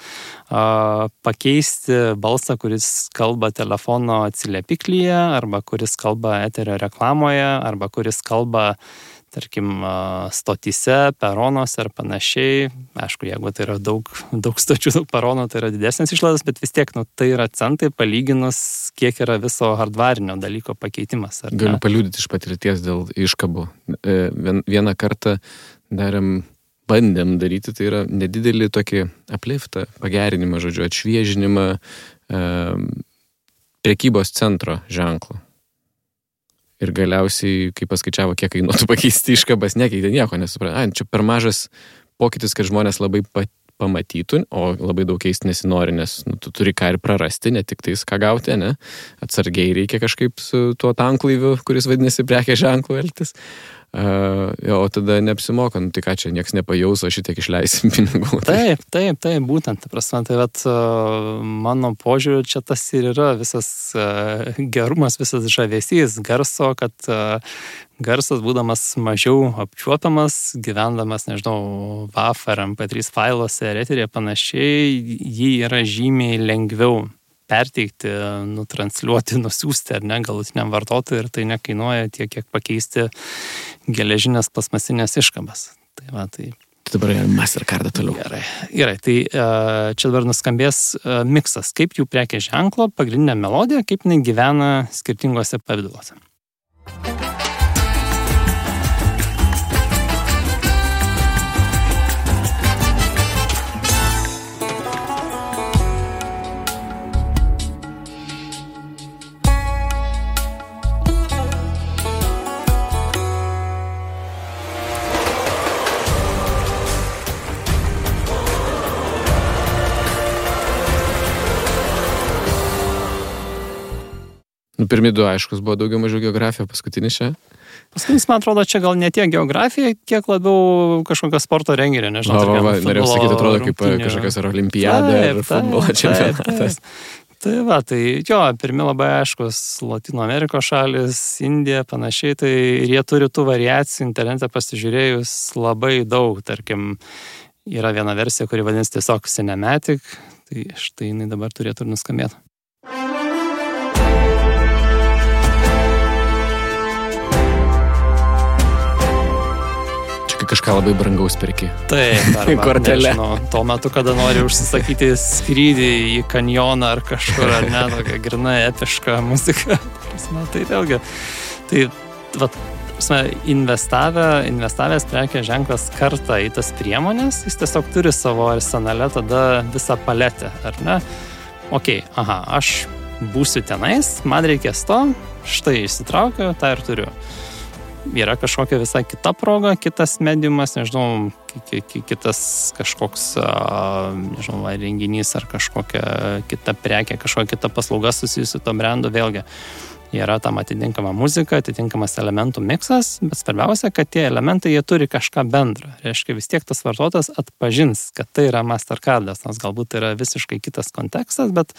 [1.24, 8.74] Pakeisti balsą, kuris kalba telefono atsiliepiklyje, arba kuris kalba eterio reklamoje, arba kuris kalba
[9.34, 9.84] tarkim,
[10.34, 12.70] stotyse, peronuose ar panašiai.
[13.04, 16.74] Aišku, jeigu tai yra daug, daug stočių, daug peronų, tai yra didesnės išlaidos, bet vis
[16.76, 18.60] tiek, nu, tai yra centai palyginus,
[19.00, 21.44] kiek yra viso hardvarinio dalyko pakeitimas.
[21.52, 23.68] Galiu paliūdyti iš patirties dėl iškabų.
[24.02, 24.18] E,
[24.70, 25.38] vieną kartą
[25.94, 26.44] darėm,
[26.90, 32.44] bandėm daryti, tai yra nedidelį tokį apliftą, pagerinimą, žodžiu, atšviežinimą e,
[33.84, 35.43] prekybos centro ženklų.
[36.84, 40.76] Ir galiausiai, kai paskaičiavo, kiek kainuotų pakeisti iškabas, nekeitė nieko, nesuprato.
[40.82, 41.68] Ai, čia per mažas
[42.22, 46.74] pokytis, kad žmonės labai pat pamatytų, o labai daug keisti nesinori, nes nu, tu turi
[46.78, 48.74] ką ir prarasti, ne tik tais ką gauti, ne?
[49.24, 53.34] Atsargiai reikia kažkaip su tuo tanklaiviu, kuris vadinasi prekė ženklu elgtis.
[53.94, 58.40] Uh, o tada neapsimoka, nu, tai ką čia, niekas nepajaus, o šitiek išleisim pinigų.
[58.42, 60.64] Taip, taip, taip, būtent, ta prasme, tai vat,
[61.46, 63.94] mano požiūriu, čia tas ir yra visas
[64.58, 66.94] gerumas, visas žavesys garso, kad
[68.02, 74.90] garsas būdamas mažiau apčiuopiamas, gyvendamas, nežinau, WAF ar MP3 failuose ar eterėje panašiai,
[75.22, 77.04] jį yra žymiai lengviau
[77.50, 78.12] perteikti,
[78.50, 83.08] nutransliuoti, nusiųsti ar ne galutiniam vartotojui ir tai nekainuoja tiek, kiek pakeisti
[83.88, 85.72] geležinės plasmasinės iškabas.
[86.00, 86.52] Tai va, tai
[86.94, 88.18] dabar Mastercardą toliau.
[88.18, 88.98] Gerai, gerai.
[89.02, 94.22] tai uh, čia dabar nuskambės uh, miksas, kaip jų prekės ženklo pagrindinė melodija, kaip jinai
[94.26, 96.20] gyvena skirtingose pavydaluose.
[124.84, 127.30] Nu, pirmi du, aiškus, buvo daugiau mažiau geografija, paskutinis čia.
[127.96, 132.42] Paskutinis, man atrodo, čia gal ne tiek geografija, kiek labiau kažkokio sporto renginio, nežinau.
[132.42, 136.82] Va, va, va, norėjau sakyti, atrodo kaip kažkokios ar olimpiada, ar futbolo čempionatas.
[137.44, 142.52] Tai va, tai jo, pirmi labai aiškus Latino Amerikos šalis, Indija, panašiai, tai
[142.84, 146.98] ir jie turi tų variacijų internete pasižiūrėjus labai daug, tarkim,
[147.72, 150.16] yra viena versija, kuri vadinasi tiesiog Cinematic,
[150.52, 152.43] tai štai jinai dabar turėtų ir nuskambėti.
[160.44, 161.70] Kai kažką labai brangaus perki.
[161.92, 163.14] Taip, arba, Kortele.
[163.14, 168.58] nežinau, tuo metu, kada nori užsisakyti skrydį į kanjoną ar kažkur, ar ne, tokia grinai
[168.68, 169.80] epiška muzika.
[170.10, 171.00] Prasme, tai vėlgi,
[171.72, 171.86] tai,
[172.42, 172.50] va,
[172.96, 173.22] prasme,
[173.54, 179.98] investavę, investavęs prekės ženklas kartą į tas priemonės, jis tiesiog turi savo arsenale tada visą
[180.06, 181.00] paletę, ar ne?
[181.74, 182.84] Ok, aha, aš
[183.34, 185.00] būsiu tenais, man reikės to,
[185.48, 187.10] štai išsitraukiu, tą ir turiu
[188.12, 191.32] yra kažkokia visai kita proga, kitas mediumas, nežinau,
[191.70, 193.34] ki- ki- kitas kažkoks,
[194.18, 199.44] nežinau, ar renginys ar kažkokia kita prekė, kažkokia kita paslauga susijusi su to brandu, vėlgi
[200.14, 205.46] yra tam atitinkama muzika, atitinkamas elementų miksas, bet svarbiausia, kad tie elementai jie turi kažką
[205.50, 205.90] bendro.
[206.06, 210.62] Reiškia, vis tiek tas vartotojas atpažins, kad tai yra Mastercardas, nors galbūt tai yra visiškai
[210.62, 211.74] kitas kontekstas, bet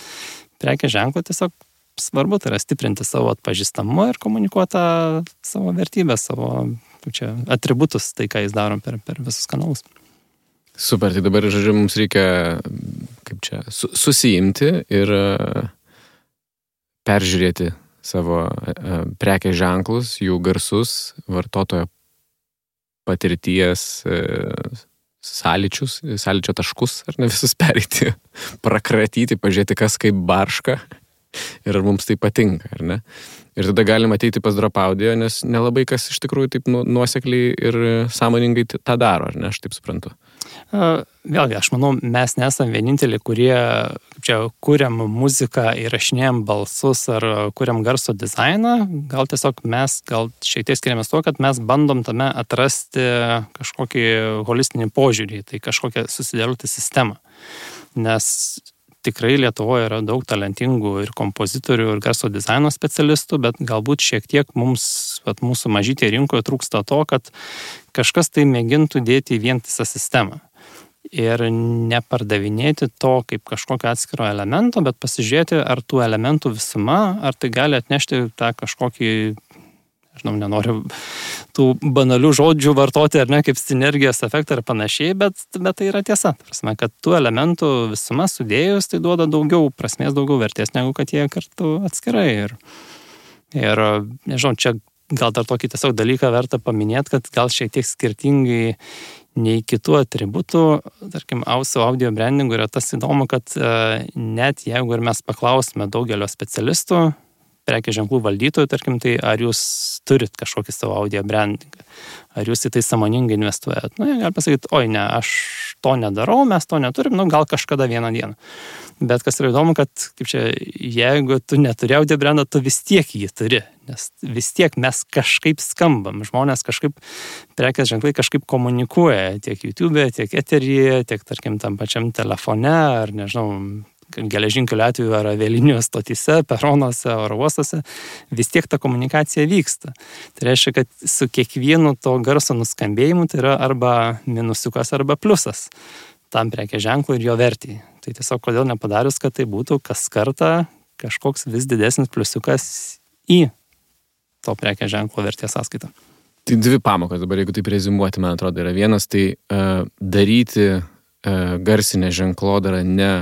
[0.58, 1.54] prekės ženklų tiesiog
[2.00, 4.86] svarbu tai yra stiprinti savo atpažįstamumą ir komunikuoti tą
[5.46, 6.50] savo vertybę, savo
[7.12, 9.84] čia, atributus, tai ką jis daro per, per visus kanalus.
[10.74, 12.58] Super, tai dabar, žodžiu, mums reikia,
[13.28, 15.12] kaip čia, su, susijimti ir
[17.06, 17.70] peržiūrėti
[18.04, 21.86] savo e, prekės ženklus, jų garsus, vartotojo
[23.08, 24.18] patirties e,
[25.24, 28.10] sąlyčius, sąlyčio taškus, ar ne visus pereiti,
[28.66, 30.80] prakratyti, pažiūrėti, kas kaip barška
[31.64, 33.00] ir ar mums tai patinka, ar ne.
[33.54, 37.52] Ir tada galima ateiti pas drop audio, nes nelabai kas iš tikrųjų taip nu- nuosekliai
[37.54, 37.80] ir
[38.10, 40.10] sąmoningai tą daro, ar ne, aš taip suprantu.
[40.74, 43.54] Vėlgi, aš manau, mes nesam vieninteliai, kurie
[44.24, 47.24] čia kuriam muziką, įrašinėjom balsus ar
[47.56, 48.74] kuriam garso dizainą.
[49.08, 53.06] Gal tiesiog mes, gal šiek tiek skiriamės tuo, kad mes bandom tame atrasti
[53.56, 54.04] kažkokį
[54.48, 57.20] holistinį požiūrį, tai kažkokią susidėlioti sistemą.
[57.94, 58.26] Nes
[59.04, 64.50] tikrai Lietuvoje yra daug talentingų ir kompozitorių, ir garso dizaino specialistų, bet galbūt šiek tiek
[64.58, 67.30] mums, vat, mūsų mažytė rinkoje trūksta to, kad
[67.96, 70.40] kažkas tai mėgintų dėti į vientisą sistemą.
[71.14, 77.52] Ir nepardavinėti to kaip kažkokio atskiro elemento, bet pasižiūrėti, ar tų elementų visuma, ar tai
[77.54, 79.10] gali atnešti tą kažkokį,
[80.20, 80.76] žinau, nenoriu
[81.56, 86.04] tų banalių žodžių vartoti, ar ne, kaip sinergijos efektą ir panašiai, bet, bet tai yra
[86.06, 86.34] tiesa.
[86.44, 91.26] Prasme, kad tų elementų visuma sudėjus, tai duoda daugiau prasmės, daugiau vertės, negu kad jie
[91.32, 92.28] kartu atskirai.
[92.46, 92.56] Ir,
[93.58, 93.84] ir
[94.30, 94.76] nežinau, čia
[95.12, 98.76] gal dar tokį tiesiog dalyką verta paminėti, kad gal šiek tiek skirtingai
[99.34, 100.64] nei kitų atributų,
[101.10, 106.28] tarkim, auso audio brandingų yra tas įdomu, kad e, net jeigu ir mes paklausime daugelio
[106.30, 107.08] specialistų,
[107.68, 109.60] prekės ženklų valdytojų, tarkim, tai ar jūs
[110.08, 111.84] turit kažkokį savo audio brandingą,
[112.36, 113.96] ar jūs į tai samoningai investuojat.
[113.98, 115.30] Nu, jie gali pasakyti, oi ne, aš
[115.84, 118.36] to nedarau, mes to neturim, nu, gal kažkada vieną dieną.
[119.04, 123.08] Bet kas yra įdomu, kad, kaip čia, jeigu tu neturi audio brandą, tu vis tiek
[123.08, 126.96] jį turi, nes vis tiek mes kažkaip skambam, žmonės kažkaip,
[127.58, 133.48] prekės ženklai kažkaip komunikuoja tiek YouTube, tiek eteryje, tiek, tarkim, tam pačiam telefone, ar nežinau,
[134.16, 137.82] geležinkelio atveju ar avialinijų stotyse, peronuose, oro uostose,
[138.34, 139.94] vis tiek ta komunikacija vyksta.
[140.36, 143.94] Tai reiškia, kad su kiekvienu to garso nuskambėjimu tai yra arba
[144.26, 145.68] minusiukas, arba pliusas
[146.34, 147.82] tam prekė ženklui ir jo vertijai.
[148.02, 150.64] Tai tiesiog kodėl nepadarius, kad tai būtų kas kartą
[151.00, 152.64] kažkoks vis didesnis pliusiukas
[153.30, 153.46] į
[154.44, 155.90] to prekė ženklo vertės sąskaitą.
[156.44, 160.82] Tai dvi pamokos dabar, jeigu taip rezimuoti, man atrodo, yra vienas, tai uh, daryti uh,
[161.64, 163.12] garsinę ženklodarą ne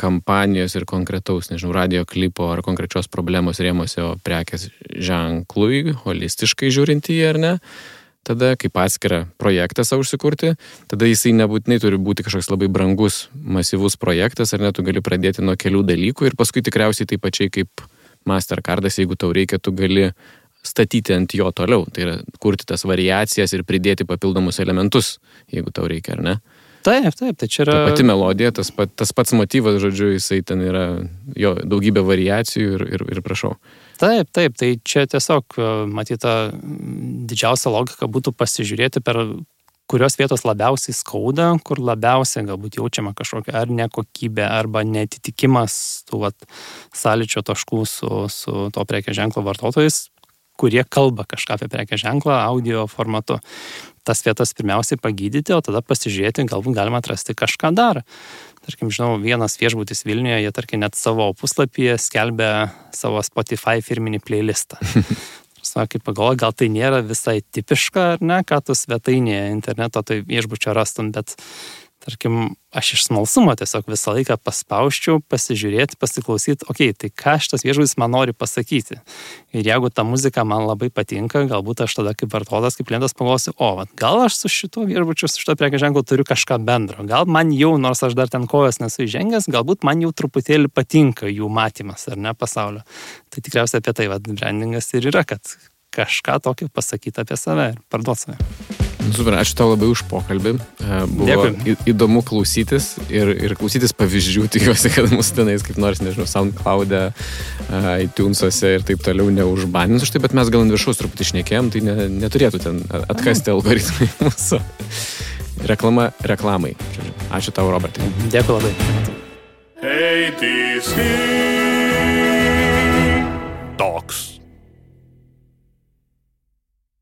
[0.00, 7.10] kampanijos ir konkretaus, nežinau, radio klipo ar konkrečios problemos rėmose, o prekės ženklui, holistiškai žiūrint
[7.12, 7.56] į jį ar ne.
[8.22, 10.52] tada kaip atskirą projektą savo užsikurti,
[10.92, 15.40] tada jisai nebūtinai turi būti kažkoks labai brangus, masyvus projektas, ar net tu gali pradėti
[15.42, 17.88] nuo kelių dalykų ir paskui tikriausiai taip pačiai kaip
[18.28, 20.10] Mastercardas, jeigu tau reikia, tu gali
[20.62, 25.14] statyti ant jo toliau, tai yra kurti tas variacijas ir pridėti papildomus elementus,
[25.48, 26.34] jeigu tau reikia, ar ne?
[26.86, 27.76] Taip, taip, tai čia yra.
[27.76, 30.84] Ta pati melodija, tas, pat, tas pats motyvas, žodžiu, jisai ten yra
[31.36, 33.54] jo daugybė variacijų ir, ir, ir prašau.
[34.00, 35.58] Taip, taip, tai čia tiesiog,
[35.92, 36.52] matyta,
[37.28, 39.20] didžiausia logika būtų pasižiūrėti per
[39.90, 45.74] kurios vietos labiausiai skauda, kur labiausiai galbūt jaučiama kažkokia ar nekokybė, arba netitikimas
[46.08, 46.48] tų vat,
[46.96, 50.04] sąlyčio taškų su, su to prekė ženklo vartotojais,
[50.60, 53.40] kurie kalba kažką apie prekę ženklą audio formatu.
[54.06, 58.02] Tas vietas pirmiausiai pagydyti, o tada pasižiūrėti, galbūt galima atrasti kažką dar.
[58.64, 64.80] Tarkim, žinau, vienas viešbutis Vilniuje, jie tarkim net savo puslapyje skelbia savo Spotify firminį playlistą.
[65.70, 70.72] Sakai, pagalvoju, gal tai nėra visai tipiška, ar ne, ką tu svetainėje interneto tai viešbučio
[70.76, 71.36] rastum, bet
[72.10, 77.64] tarkim, aš iš smalsumo tiesiog visą laiką paspauščiau, pasižiūrėti, pasiklausyti, okei, okay, tai ką šitas
[77.66, 79.00] viešbutis man nori pasakyti.
[79.56, 83.54] Ir jeigu ta muzika man labai patinka, galbūt aš tada kaip vartotojas, kaip klientas pagalvosiu,
[83.56, 87.06] o, vat, gal aš su šituo viešbučiu, su šito prekė ženklu turiu kažką bendro.
[87.08, 91.30] Gal man jau, nors aš dar ten kojas nesu įžengęs, galbūt man jau truputėlį patinka
[91.30, 92.84] jų matymas, ar ne, pasaulio.
[93.30, 95.56] Tai tikriausiai apie tai, vad, brandingas ir yra, kad
[95.94, 98.89] kažką tokio pasakyti apie save ir parduoti save.
[99.16, 100.54] Super, ačiū tau labai už pokalbį.
[100.56, 101.76] E, buvo Dėkui.
[101.92, 104.46] įdomu klausytis ir, ir klausytis pavyzdžių.
[104.54, 110.14] Tikiuosi, kad mūsų tenais kaip nors, nežinau, SoundCloud'e, e, iTunes'ose ir taip toliau neužbanins už
[110.14, 114.62] tai, bet mes gal ant viršaus truputį išnekėjom, tai ne, neturėtų ten atkasti algoritmai mūsų.
[115.70, 116.72] Reklama reklamai.
[117.34, 118.08] Ačiū tau, Robertai.
[118.32, 118.74] Dėkui labai.
[119.80, 120.20] Hey.
[123.80, 124.29] Toks.